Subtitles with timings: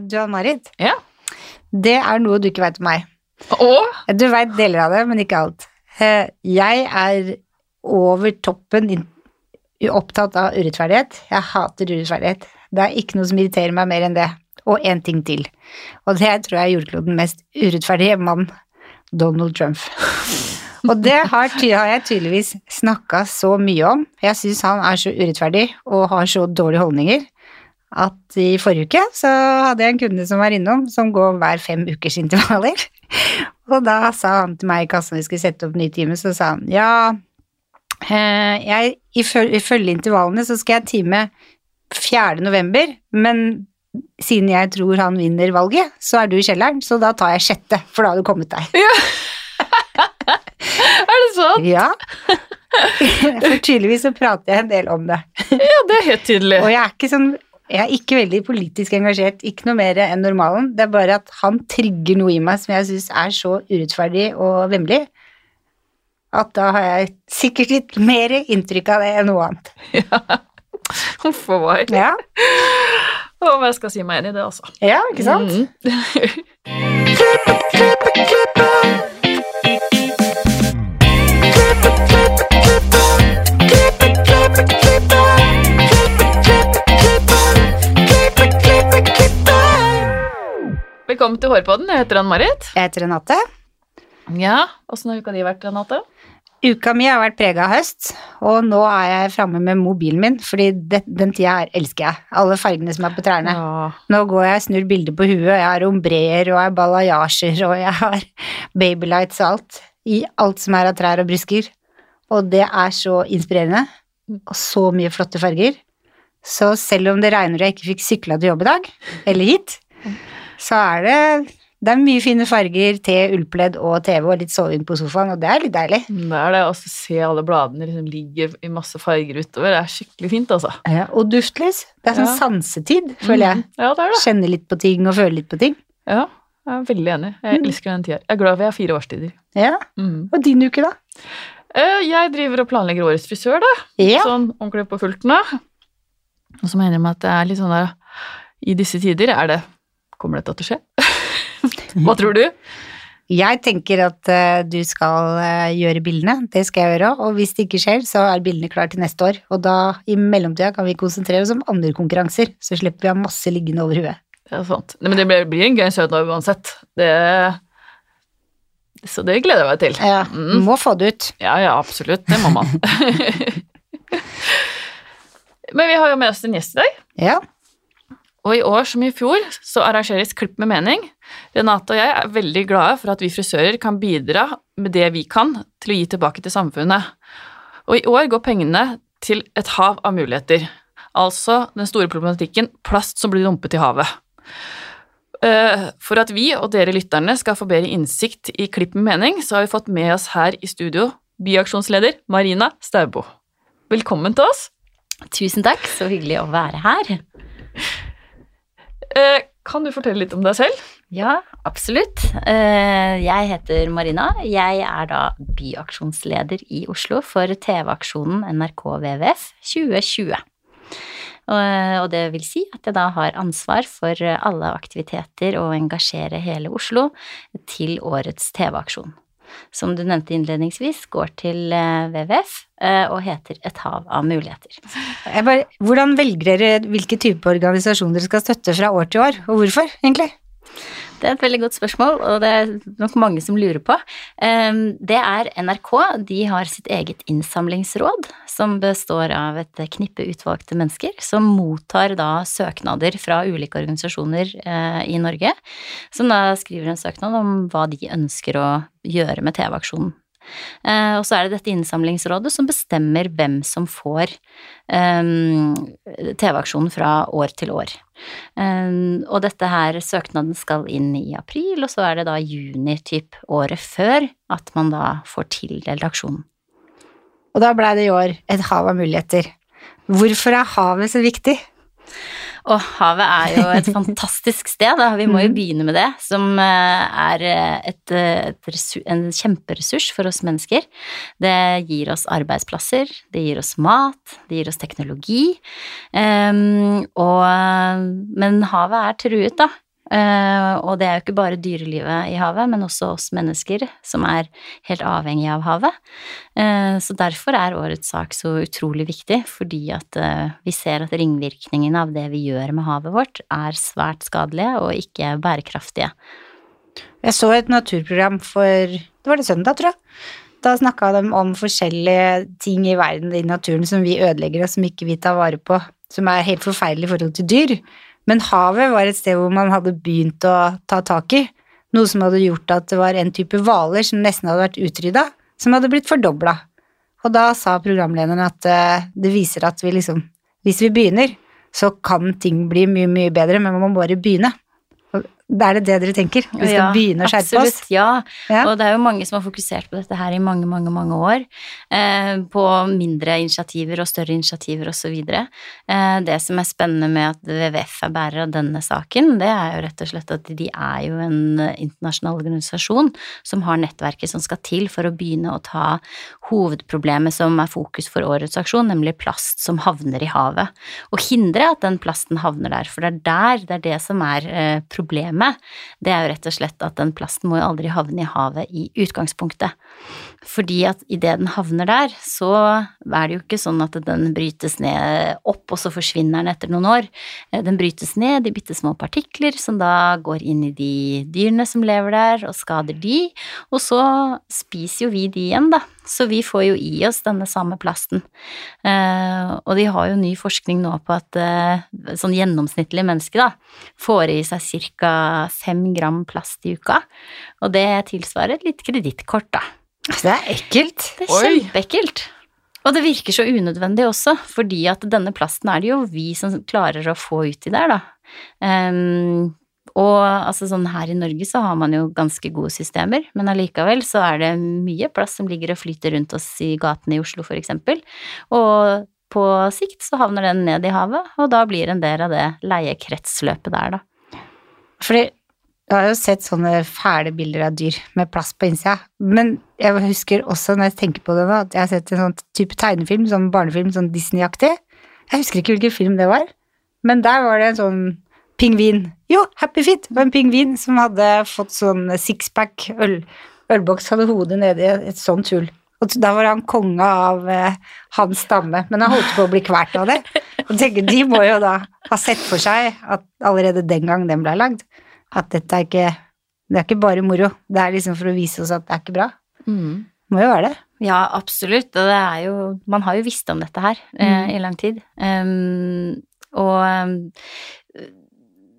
[0.00, 0.94] Du Ann-Marit, Ja.
[1.72, 3.04] det er noe du ikke veit om meg.
[3.60, 5.66] Og Du veit deler av det, men ikke alt.
[6.00, 7.36] Eh, Jeg er
[7.84, 9.06] over toppen
[9.90, 11.18] opptatt av urettferdighet.
[11.30, 12.46] Jeg hater urettferdighet.
[12.72, 14.30] Det er ikke noe som irriterer meg mer enn det.
[14.66, 15.44] Og én ting til.
[16.06, 18.46] Og det tror jeg er jordkloden mest urettferdige mann,
[19.12, 19.76] Donald Trump.
[20.88, 24.06] Og det har, har jeg tydeligvis snakka så mye om.
[24.22, 27.22] Jeg syns han er så urettferdig og har så dårlige holdninger
[27.94, 29.30] at i forrige uke så
[29.68, 32.80] hadde jeg en kunde som var innom, som går hver fem ukers intervaller.
[33.72, 36.16] Og da sa han til meg i kassa når vi skulle sette opp ny time,
[36.18, 36.88] så sa han ja,
[38.08, 41.28] eh, jeg, ifølge intervallene så skal jeg time
[41.94, 42.42] 4.
[42.42, 43.66] november, men
[44.22, 47.46] siden jeg tror han vinner valget, så er du i kjelleren, så da tar jeg
[47.46, 48.64] sjette, for da har du kommet deg.
[50.34, 51.68] er det sant?
[51.68, 51.92] Ja.
[52.74, 55.20] For tydeligvis så prater jeg en del om det.
[55.54, 56.56] Ja, det er helt tydelig.
[56.58, 57.28] Og jeg er ikke sånn
[57.72, 60.66] jeg er ikke veldig politisk engasjert, ikke noe mer enn normalen.
[60.76, 64.26] Det er bare at han trigger noe i meg som jeg syns er så urettferdig
[64.36, 65.02] og vemmelig,
[66.34, 69.66] at da har jeg sikkert litt mer inntrykk av det enn noe annet.
[71.24, 71.88] Huff a meg.
[71.94, 72.12] Ja,
[73.44, 74.62] Og jeg skal si meg enig i det, altså.
[74.84, 75.50] ja ikke sant?
[75.84, 76.00] Mm.
[91.14, 91.86] Velkommen til Hårpodden.
[91.86, 92.64] Jeg heter Ann-Marit.
[92.74, 93.34] Jeg heter Renate.
[94.34, 96.00] Ja, åssen har uka di vært, Renate?
[96.66, 98.08] Uka mi har vært prega av høst,
[98.42, 102.20] og nå er jeg framme med mobilen min, fordi det, den tida her elsker jeg.
[102.42, 103.54] Alle fargene som er på trærne.
[103.54, 103.86] Ja.
[104.10, 107.62] Nå går jeg og snur bilder på huet, jeg har ombreer og jeg har balayasjer
[107.68, 108.28] og jeg har
[108.82, 109.80] babylights og alt.
[110.10, 111.70] I alt som er av trær og brusker.
[112.34, 113.86] Og det er så inspirerende.
[114.42, 115.78] Og så mye flotte farger.
[116.42, 118.94] Så selv om det regner og jeg ikke fikk sykla til jobb i dag,
[119.30, 119.78] eller hit,
[120.58, 124.86] så er det det er mye fine farger, te, ullpledd og TV og litt soving
[124.88, 125.98] på sofaen, og det er litt deilig.
[126.08, 129.68] Det er det å se alle bladene liksom ligge i masse farger utover.
[129.74, 130.70] Det er skikkelig fint, altså.
[131.12, 131.82] Og duftlys.
[132.00, 132.36] Det er sånn Ja.
[132.38, 133.56] sansetid, føler jeg.
[133.58, 133.64] Mm.
[133.76, 134.22] Ja, det er det.
[134.24, 135.76] Kjenne litt på ting og føle litt på ting.
[136.08, 136.24] Ja,
[136.64, 137.34] jeg er veldig enig.
[137.42, 137.66] Jeg Mm.
[137.68, 138.18] elsker den tida.
[138.24, 139.32] Jeg er glad for jeg har fire årstider.
[139.54, 139.76] Ja.
[139.98, 140.30] Mm.
[140.32, 140.92] Og din uke, da?
[141.74, 143.74] Eh, Jeg driver og planlegger årets frisør, da.
[143.98, 144.20] Ja.
[144.24, 145.36] Sånn ordentlig på fullt nå.
[146.62, 147.92] Og så mener jeg at det er litt sånn der
[148.66, 149.62] I disse tider er det
[150.24, 150.80] Kommer dette til å skje?
[152.06, 152.42] Hva tror du?
[153.32, 157.54] Jeg tenker at eh, du skal eh, gjøre bildene, det skal jeg gjøre, og hvis
[157.56, 159.38] det ikke skjer, så er bildene klare til neste år.
[159.52, 159.76] Og da,
[160.08, 163.52] i mellomtida, kan vi konsentrere oss om andre konkurranser, så slipper vi å ha masse
[163.52, 164.20] liggende over huet.
[164.44, 164.96] Det er sant.
[165.00, 166.74] Men det blir, en gøy 17 år uansett.
[167.00, 167.08] Det
[169.08, 169.96] Så det gleder jeg meg til.
[170.04, 170.60] Ja, Mm.
[170.68, 171.30] må få det ut.
[171.40, 172.26] Ja, ja, absolutt.
[172.28, 172.68] Det må man.
[175.74, 177.00] Men vi har jo med oss en gjest i dag.
[177.24, 177.38] Ja.
[178.44, 181.06] Og i år som i fjor så arrangeres Klipp med mening.
[181.56, 184.50] Renate og jeg er veldig glade for at vi frisører kan bidra
[184.80, 187.14] med det vi kan til å gi tilbake til samfunnet.
[187.88, 188.84] Og i år går pengene
[189.24, 190.66] til et hav av muligheter.
[191.16, 194.12] Altså den store problematikken plast som blir dumpet i havet.
[195.44, 199.40] Eh, For at vi og dere lytterne skal få bedre innsikt i Klipp med mening,
[199.40, 203.24] så har vi fått med oss her i studio byaksjonsleder Marina Staubo.
[203.92, 204.68] Velkommen til oss.
[205.32, 207.16] Tusen takk, så hyggelig å være her.
[209.14, 210.80] Eh, Kan du fortelle litt om deg selv?
[211.14, 212.20] Ja, absolutt.
[212.44, 214.26] Eh, Jeg heter Marina.
[214.44, 220.36] Jeg er da byaksjonsleder i Oslo for TV-aksjonen NRK WWF 2020.
[221.44, 226.40] Og og det vil si at jeg da har ansvar for alle aktiviteter og engasjere
[226.40, 227.10] hele Oslo
[227.68, 229.12] til årets TV-aksjon.
[229.74, 234.78] Som du nevnte innledningsvis, går til eh, WWF eh, og heter Et hav av muligheter.
[235.46, 239.62] Bare, hvordan velger dere hvilke type organisasjoner dere skal støtte fra år til år, og
[239.62, 240.30] hvorfor, egentlig?
[241.20, 243.96] Det er et veldig godt spørsmål, og det er nok mange som lurer på.
[244.42, 246.24] Ehm, Det er NRK.
[246.26, 252.44] De har sitt eget innsamlingsråd, som består av et knippe utvalgte mennesker, som mottar da
[252.44, 255.52] søknader fra ulike organisasjoner eh, i Norge,
[256.12, 258.68] som da skriver en søknad om hva de ønsker å
[259.04, 260.12] gjøre med TV-aksjonen.
[260.84, 264.32] Eh, og så er det dette innsamlingsrådet som bestemmer hvem som får
[264.92, 265.74] ehm,
[266.40, 267.92] TV-aksjonen fra år til år.
[268.54, 272.96] Um, og dette her, søknaden skal inn i april, og så er det da juni
[273.02, 276.44] typ året før at man da får tildelt aksjonen.
[277.54, 279.46] Og da blei det i år et hav av muligheter.
[280.10, 281.54] Hvorfor er havet så viktig?
[282.64, 285.10] Og havet er jo et fantastisk sted, da.
[285.20, 285.54] vi må jo Mhm.
[285.56, 290.80] begynne med det, som eh, er eh, et, eh, et en kjemperessurs for oss mennesker.
[291.40, 291.56] Det
[291.88, 295.58] gir oss arbeidsplasser, det gir oss mat, det gir oss teknologi.
[296.14, 297.44] Um, og,
[298.36, 299.68] men havet er truet, da,
[300.04, 304.50] og det er jo ikke bare dyrelivet i havet, men også oss mennesker som er
[304.88, 305.96] helt avhengige av havet.
[306.60, 311.16] Eh, så derfor er årets sak så utrolig viktig, fordi at eh, vi ser at
[311.16, 316.12] ringvirkningene av det vi gjør med havet vårt, er svært skadelige og ikke bærekraftige.
[317.24, 320.00] Jeg så et naturprogram for Det var det søndag, tror jeg.
[320.64, 324.84] Da snakka de om forskjellige ting i verden, i naturen, som vi ødelegger og som
[324.84, 325.78] ikke vi tar vare på.
[326.12, 327.74] Som er helt forferdelig i forhold til dyr.
[328.30, 330.56] Men havet var et sted hvor man hadde begynt å
[330.88, 331.44] ta tak i.
[331.94, 335.28] Noe som hadde gjort at det var en type hvaler som nesten hadde vært utrydda,
[335.60, 336.56] som hadde blitt fordobla.
[337.24, 340.22] Og da sa programlederen at uh, det viser at vi liksom
[340.64, 341.34] Hvis vi begynner,
[341.68, 344.48] så kan ting bli mye, mye bedre, men man må bare begynne.
[345.54, 346.46] Er det det dere tenker?
[346.50, 347.76] Vi skal Ja, begynne å skjerpe oss?
[347.76, 348.08] Absolutt, ja.
[348.50, 348.64] Ja.
[348.66, 351.14] Og det er jo mange som har fokusert på dette her i mange, mange, mange
[351.14, 351.44] år.
[351.94, 355.14] Eh, på mindre initiativer og større initiativer osv.
[355.14, 359.76] Eh, det som er spennende med at WWF er bærer av denne saken, det er
[359.76, 363.12] jo rett og slett at de er jo en internasjonal organisasjon
[363.46, 366.00] som har nettverket som skal til for å begynne å ta
[366.50, 370.74] hovedproblemet som er fokus for årets aksjon, nemlig plast som havner i havet.
[371.14, 374.22] Og hindre at den plasten havner der, for det er der, det er det som
[374.24, 374.80] er eh,
[375.44, 375.60] problemet.
[376.04, 378.70] Det er jo rett og slett at den plasten må jo aldri havne i havet
[378.70, 379.72] i utgangspunktet.
[380.44, 382.50] Fordi at idet den havner der, så
[383.04, 386.68] er det jo ikke sånn at den brytes ned opp, og så forsvinner den etter
[386.68, 387.08] noen år.
[387.52, 391.66] Eh, Den brytes ned i bitte små partikler som da går inn i de dyrene
[391.66, 393.30] som lever der, og skader de,
[393.72, 395.80] og så spiser jo vi de igjen, da.
[396.04, 398.20] Så vi får jo i oss denne samme plasten.
[398.84, 401.84] Eh, og de har jo ny forskning nå på at eh,
[402.20, 403.50] sånn gjennomsnittlig menneske da,
[404.00, 405.14] får i seg ca.
[405.52, 407.00] fem gram plast i uka,
[407.64, 409.64] og det tilsvarer et lite kredittkort, da.
[410.12, 411.10] Det er ekkelt.
[411.18, 412.26] Det er kjempeekkelt.
[412.84, 416.58] Og det virker så unødvendig også, fordi at denne plasten er det jo vi som
[416.68, 418.00] klarer å få uti der, da.
[418.64, 419.54] Ehm,
[419.94, 424.02] og altså sånn her i Norge så har man jo ganske gode systemer, men allikevel
[424.06, 427.44] så er det mye plass som ligger og flyter rundt oss i gatene i Oslo,
[427.46, 428.02] for eksempel.
[428.54, 429.44] Og på
[429.74, 433.74] sikt så havner den ned i havet, og da blir en del av det leiekretsløpet
[433.74, 434.42] der, da.
[435.04, 435.24] Fordi
[435.84, 440.00] jeg har jo sett sånne fæle bilder av dyr med plass på innsida, men jeg
[440.08, 442.78] husker også når jeg tenker på det nå, at jeg har sett en sånn type
[442.80, 444.72] tegnefilm, sånn barnefilm, sånn Disney-aktig.
[445.30, 446.48] Jeg husker ikke hvilken film det var,
[447.04, 448.00] men der var det en sånn
[448.64, 449.06] pingvin.
[449.32, 453.20] Jo, Happy Fit var en pingvin som hadde fått sånn sixpack øl,
[453.72, 455.68] ølboks, hadde hodet nedi et sånt hull.
[456.02, 457.76] Og da var han konge av eh,
[458.18, 460.18] hans stamme, men han holdt på å bli kvalt av det.
[460.66, 461.78] Og tenker, De må jo da
[462.10, 464.84] ha sett for seg at allerede den gang den ble lagd,
[465.34, 466.10] at dette er ikke
[466.64, 467.50] Det er ikke bare moro.
[467.68, 469.26] Det er liksom for å vise oss at det er ikke bra.
[470.32, 470.76] Må jo være det.
[471.04, 471.90] Ja, absolutt.
[471.92, 472.54] Og det er jo
[472.90, 475.02] Man har jo visst om dette her eh, i lang tid.
[475.20, 476.22] Um,
[476.56, 477.18] og um,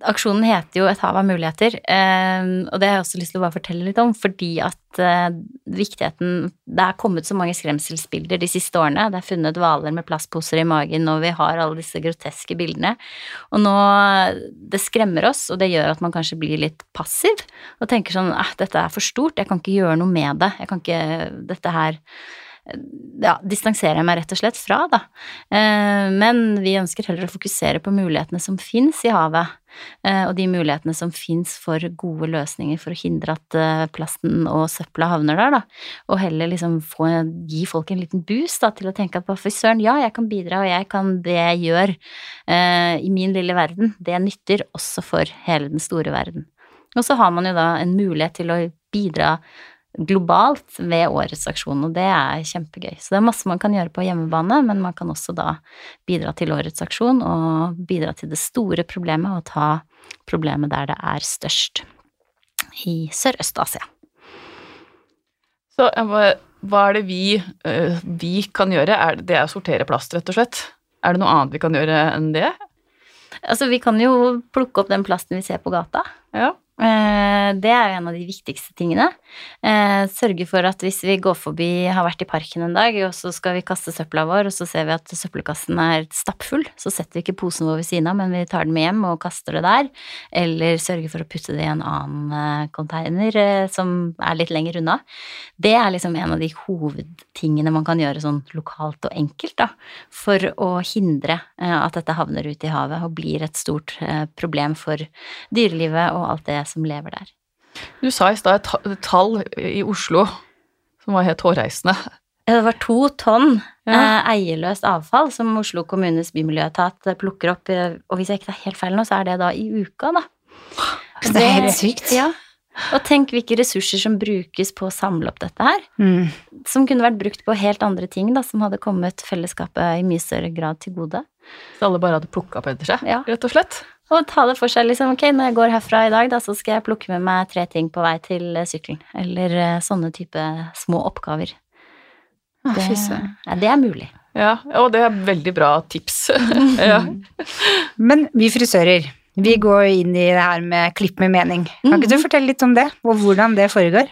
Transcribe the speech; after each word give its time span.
aksjonen 0.09 0.45
heter 0.47 0.81
jo 0.81 0.87
Et 0.89 1.01
hav 1.01 1.17
av 1.19 1.25
muligheter, 1.27 1.77
um, 1.83 2.51
og 2.69 2.81
det 2.81 2.89
har 2.89 2.99
jeg 2.99 3.05
også 3.05 3.21
lyst 3.21 3.33
til 3.35 3.41
å 3.41 3.45
bare 3.45 3.55
fortelle 3.55 3.87
litt 3.87 4.01
om, 4.01 4.13
fordi 4.17 4.51
at 4.63 4.99
uh, 5.01 5.33
viktigheten 5.65 6.49
Det 6.65 6.85
er 6.85 6.97
kommet 7.01 7.27
så 7.27 7.37
mange 7.37 7.55
skremselsbilder 7.57 8.39
de 8.41 8.49
siste 8.49 8.79
årene. 8.79 9.07
Det 9.13 9.19
er 9.19 9.27
funnet 9.27 9.59
hvaler 9.59 9.95
med 9.95 10.07
plastposer 10.07 10.61
i 10.61 10.67
magen, 10.67 11.09
og 11.11 11.21
vi 11.25 11.33
har 11.35 11.61
alle 11.61 11.79
disse 11.79 12.01
groteske 12.03 12.57
bildene. 12.59 12.95
Og 13.51 13.63
nå 13.63 13.75
Det 14.71 14.81
skremmer 14.81 15.29
oss, 15.31 15.47
og 15.53 15.59
det 15.61 15.71
gjør 15.73 15.93
at 15.95 16.05
man 16.05 16.13
kanskje 16.15 16.39
blir 16.39 16.61
litt 16.61 16.85
passiv 16.95 17.45
og 17.81 17.89
tenker 17.91 18.15
sånn 18.15 18.31
eh, 18.33 18.55
dette 18.59 18.79
er 18.79 18.91
for 18.93 19.03
stort, 19.03 19.39
jeg 19.39 19.49
kan 19.49 19.61
ikke 19.61 19.75
gjøre 19.79 19.99
noe 19.99 20.11
med 20.11 20.41
det. 20.43 20.53
Jeg 20.61 20.71
kan 20.71 20.81
ikke 20.81 21.03
Dette 21.45 21.71
her 21.71 21.97
ja, 23.21 23.35
distanserer 23.45 24.00
jeg 24.00 24.07
meg 24.07 24.17
rett 24.19 24.33
og 24.33 24.39
slett 24.39 24.57
fra, 24.57 24.79
da. 24.91 25.01
Eh, 25.53 26.09
Men 26.15 26.62
vi 26.63 26.75
ønsker 26.79 27.06
heller 27.09 27.27
å 27.27 27.31
fokusere 27.31 27.81
på 27.83 27.94
mulighetene 27.94 28.41
som 28.41 28.57
fins 28.62 29.03
i 29.06 29.12
havet, 29.13 29.53
eh, 30.03 30.23
og 30.25 30.33
de 30.39 30.47
mulighetene 30.50 30.95
som 30.97 31.12
fins 31.13 31.56
for 31.62 31.79
gode 31.95 32.31
løsninger 32.33 32.79
for 32.81 32.95
å 32.95 33.00
hindre 33.00 33.36
at 33.38 33.57
eh, 33.60 33.86
plasten 33.93 34.48
og 34.50 34.65
søpla 34.74 35.12
havner 35.13 35.38
der, 35.38 35.60
da. 35.60 35.62
Og 36.10 36.19
heller 36.24 36.50
liksom 36.51 36.79
få, 36.81 37.12
gi 37.50 37.65
folk 37.69 37.93
en 37.93 38.01
liten 38.01 38.25
boost 38.25 38.65
da, 38.65 38.72
til 38.74 38.89
å 38.89 38.95
tenke 38.95 39.22
at 39.22 39.29
fy 39.39 39.53
søren, 39.53 39.84
ja, 39.84 40.00
jeg 40.01 40.15
kan 40.15 40.29
bidra, 40.31 40.63
og 40.63 40.72
jeg 40.72 40.89
kan 40.89 41.13
det 41.25 41.38
jeg 41.38 41.62
gjør 41.69 41.95
i 42.45 43.10
min 43.10 43.34
lille 43.34 43.55
verden, 43.57 43.95
det 44.00 44.17
nytter 44.22 44.63
også 44.77 45.01
for 45.05 45.29
hele 45.45 45.69
den 45.72 45.81
store 45.81 46.13
verden. 46.13 46.45
Og 46.95 47.03
så 47.03 47.17
har 47.19 47.31
man 47.34 47.48
jo 47.48 47.55
da 47.57 47.75
en 47.81 47.95
mulighet 47.98 48.38
til 48.39 48.53
å 48.53 48.60
bidra 48.93 49.36
globalt 49.97 50.79
ved 50.79 51.07
årets 51.07 51.45
aksjon, 51.47 51.85
og 51.87 51.95
det 51.95 52.05
er 52.05 52.43
kjempegøy. 52.47 52.95
Så 52.99 53.13
det 53.13 53.19
er 53.19 53.27
masse 53.27 53.49
man 53.49 53.61
kan 53.61 53.75
gjøre 53.75 53.93
på 53.95 54.05
hjemmebane, 54.05 54.61
men 54.67 54.81
man 54.83 54.95
kan 54.97 55.11
også 55.11 55.35
da 55.37 55.57
bidra 56.07 56.33
til 56.35 56.53
årets 56.55 56.83
aksjon 56.83 57.21
og 57.25 57.79
bidra 57.87 58.15
til 58.17 58.31
det 58.33 58.39
store 58.41 58.85
problemet 58.87 59.39
og 59.39 59.45
ta 59.51 59.69
problemet 60.29 60.73
der 60.73 60.91
det 60.91 60.97
er 60.99 61.25
størst, 61.25 61.85
i 62.85 63.07
Sørøst-Asia. 63.13 63.83
Så 65.75 65.89
hva 65.95 66.81
er 66.87 66.97
det 66.97 67.03
vi, 67.07 67.37
øh, 67.37 67.97
vi 68.19 68.35
kan 68.55 68.71
gjøre? 68.73 68.95
Er 68.95 69.19
det, 69.19 69.27
det 69.29 69.37
er 69.37 69.45
å 69.45 69.51
sortere 69.51 69.87
plast, 69.87 70.15
rett 70.15 70.29
og 70.31 70.37
slett? 70.37 70.61
Er 71.05 71.13
det 71.13 71.21
noe 71.21 71.31
annet 71.31 71.53
vi 71.53 71.61
kan 71.61 71.75
gjøre 71.75 71.97
enn 72.15 72.31
det? 72.35 72.49
Altså, 73.43 73.67
vi 73.69 73.79
kan 73.83 73.99
jo 74.01 74.39
plukke 74.55 74.81
opp 74.81 74.89
den 74.89 75.03
plasten 75.05 75.37
vi 75.37 75.45
ser 75.45 75.59
på 75.61 75.73
gata. 75.73 76.01
Ja. 76.33 76.53
Eh, 76.75 77.53
Det 77.55 77.72
er 77.72 77.91
jo 77.94 77.98
en 78.01 78.08
av 78.10 78.15
de 78.17 78.25
viktigste 78.27 78.74
tingene. 78.75 79.05
Eh, 79.63 80.08
Sørge 80.12 80.46
for 80.50 80.65
at 80.67 80.82
hvis 80.84 81.03
vi 81.08 81.15
går 81.22 81.36
forbi, 81.38 81.88
har 81.88 82.03
vært 82.03 82.24
i 82.25 82.27
parken 82.27 82.65
en 82.65 82.74
dag, 82.75 82.96
og 83.05 83.13
så 83.15 83.32
skal 83.32 83.55
vi 83.55 83.62
kaste 83.63 83.94
søpla 83.96 84.25
vår, 84.27 84.50
og 84.50 84.51
så 84.55 84.67
ser 84.67 84.86
vi 84.89 84.91
at 84.96 85.08
søppelkassen 85.08 85.79
er 85.79 86.08
stappfull, 86.12 86.65
så 86.75 86.91
setter 86.91 87.15
vi 87.15 87.24
ikke 87.24 87.38
posen 87.46 87.67
vår 87.70 87.79
ved 87.79 87.88
siden 87.88 88.10
av, 88.12 88.17
men 88.20 88.34
vi 88.34 88.44
tar 88.50 88.65
den 88.65 88.74
med 88.75 88.88
hjem 88.89 89.05
og 89.08 89.22
kaster 89.24 89.55
det 89.55 89.63
der. 89.63 89.89
Eller 90.34 90.75
sørge 90.82 91.10
for 91.13 91.24
å 91.24 91.29
putte 91.29 91.55
det 91.55 91.63
i 91.63 91.70
en 91.72 91.86
annen 91.86 92.34
eh, 92.36 92.67
container 92.75 93.70
som 93.72 94.15
er 94.20 94.36
litt 94.36 94.51
lenger 94.51 94.82
unna. 94.82 95.00
Det 95.55 95.75
er 95.77 95.94
liksom 95.96 96.17
en 96.20 96.36
av 96.36 96.44
de 96.44 96.51
hovedtingene 96.65 97.72
man 97.72 97.86
kan 97.88 98.01
gjøre 98.01 98.20
sånn 98.25 98.41
lokalt 98.58 99.08
og 99.08 99.15
enkelt, 99.15 99.55
da, 99.62 99.70
for 100.12 100.44
å 100.60 100.82
hindre 100.84 101.39
at 101.55 101.96
dette 101.96 102.17
havner 102.17 102.44
ut 102.50 102.63
i 102.67 102.72
havet 102.74 103.03
og 103.05 103.15
blir 103.15 103.44
et 103.46 103.55
stort 103.55 103.96
problem 104.36 104.75
for 104.75 105.00
dyrelivet 105.55 106.12
og 106.12 106.25
alt 106.34 106.46
det 106.50 106.64
som 106.67 106.86
lever 106.88 107.12
der. 107.15 107.31
Du 108.01 108.10
sa 108.12 108.29
i 108.31 108.38
stad 108.39 108.62
et 108.86 109.01
tall 109.03 109.41
i 109.60 109.81
Oslo 109.84 110.25
som 111.03 111.13
var 111.17 111.24
helt 111.27 111.41
hårreisende. 111.45 111.95
Det 112.45 112.60
var 112.63 112.75
to 112.79 113.10
tonn 113.17 113.62
Ja. 113.88 113.93
eh, 114.22 114.29
eierløst 114.36 114.84
avfall 114.86 115.31
som 115.34 115.50
Oslo 115.57 115.84
kommunes 115.84 116.31
bymiljøetat 116.34 117.07
eh, 117.12 117.15
plukker 117.17 117.51
opp, 117.51 117.69
eh, 117.69 117.98
og 118.10 118.17
hvis 118.17 118.29
jeg 118.29 118.39
ikke 118.39 118.51
tar 118.51 118.62
helt 118.65 118.77
feil 118.77 118.95
nå, 118.98 119.05
så 119.05 119.19
er 119.19 119.24
det 119.31 119.39
da 119.41 119.50
i 119.51 119.65
uka, 119.81 120.12
da. 120.13 120.22
Så 121.24 121.34
det 121.34 121.41
er 121.43 121.55
helt 121.62 121.74
sykt. 121.77 122.12
Ja. 122.13 122.31
Og 122.93 123.03
tenk 123.07 123.31
hvilke 123.31 123.55
ressurser 123.57 123.98
som 124.01 124.17
brukes 124.19 124.74
på 124.75 124.88
å 124.89 124.91
samle 124.93 125.29
opp 125.31 125.39
dette 125.39 125.63
her. 125.63 125.79
Mm. 125.98 126.27
Som 126.67 126.86
kunne 126.89 127.05
vært 127.05 127.17
brukt 127.22 127.45
på 127.48 127.55
helt 127.55 127.81
andre 127.88 128.05
ting, 128.12 128.34
da, 128.36 128.41
som 128.43 128.62
hadde 128.65 128.77
kommet 128.84 129.24
fellesskapet 129.25 130.01
i 130.01 130.03
mye 130.03 130.19
større 130.22 130.50
grad 130.53 130.81
til 130.84 130.93
gode. 130.98 131.22
Så 131.79 131.88
alle 131.88 132.01
bare 132.03 132.19
hadde 132.19 132.27
plukka 132.34 132.60
opp 132.60 132.67
etter 132.67 132.86
seg, 132.93 133.05
Ja. 133.07 133.22
rett 133.27 133.43
og 133.48 133.51
slett. 133.53 133.84
Og 134.13 134.25
ta 134.29 134.43
det 134.45 134.57
for 134.59 134.69
seg 134.69 134.85
liksom, 134.85 135.15
ok, 135.15 135.24
når 135.33 135.50
jeg 135.50 135.57
går 135.57 135.71
herfra 135.74 136.03
i 136.05 136.12
dag, 136.13 136.29
da, 136.29 136.39
så 136.43 136.53
skal 136.57 136.77
jeg 136.77 136.85
plukke 136.85 137.09
med 137.09 137.24
meg 137.25 137.50
tre 137.50 137.63
ting 137.69 137.88
på 137.93 138.03
vei 138.05 138.17
til 138.21 138.51
eh, 138.53 138.67
sykkelen. 138.69 139.01
Eller 139.17 139.55
eh, 139.57 139.79
sånne 139.81 140.12
type 140.13 140.43
små 140.77 141.01
oppgaver. 141.09 141.55
Det, 142.65 142.85
ja, 142.85 143.57
det 143.62 143.69
er 143.69 143.77
mulig. 143.77 144.07
Ja, 144.35 144.55
og 144.81 144.91
det 144.93 145.03
er 145.05 145.17
veldig 145.27 145.53
bra 145.55 145.71
tips. 145.89 146.17
ja. 146.91 147.01
Men 148.09 148.27
vi 148.38 148.50
frisører, 148.53 149.05
vi 149.35 149.55
går 149.62 149.88
inn 149.89 150.13
i 150.13 150.29
det 150.33 150.41
her 150.41 150.65
med 150.65 150.95
klipp 150.97 151.21
med 151.21 151.33
mening. 151.33 151.65
Kan 151.85 151.97
ikke 152.00 152.13
du 152.13 152.21
fortelle 152.21 152.51
litt 152.51 152.65
om 152.65 152.75
det, 152.77 152.88
og 153.05 153.21
hvordan 153.21 153.57
det 153.57 153.71
foregår? 153.74 154.09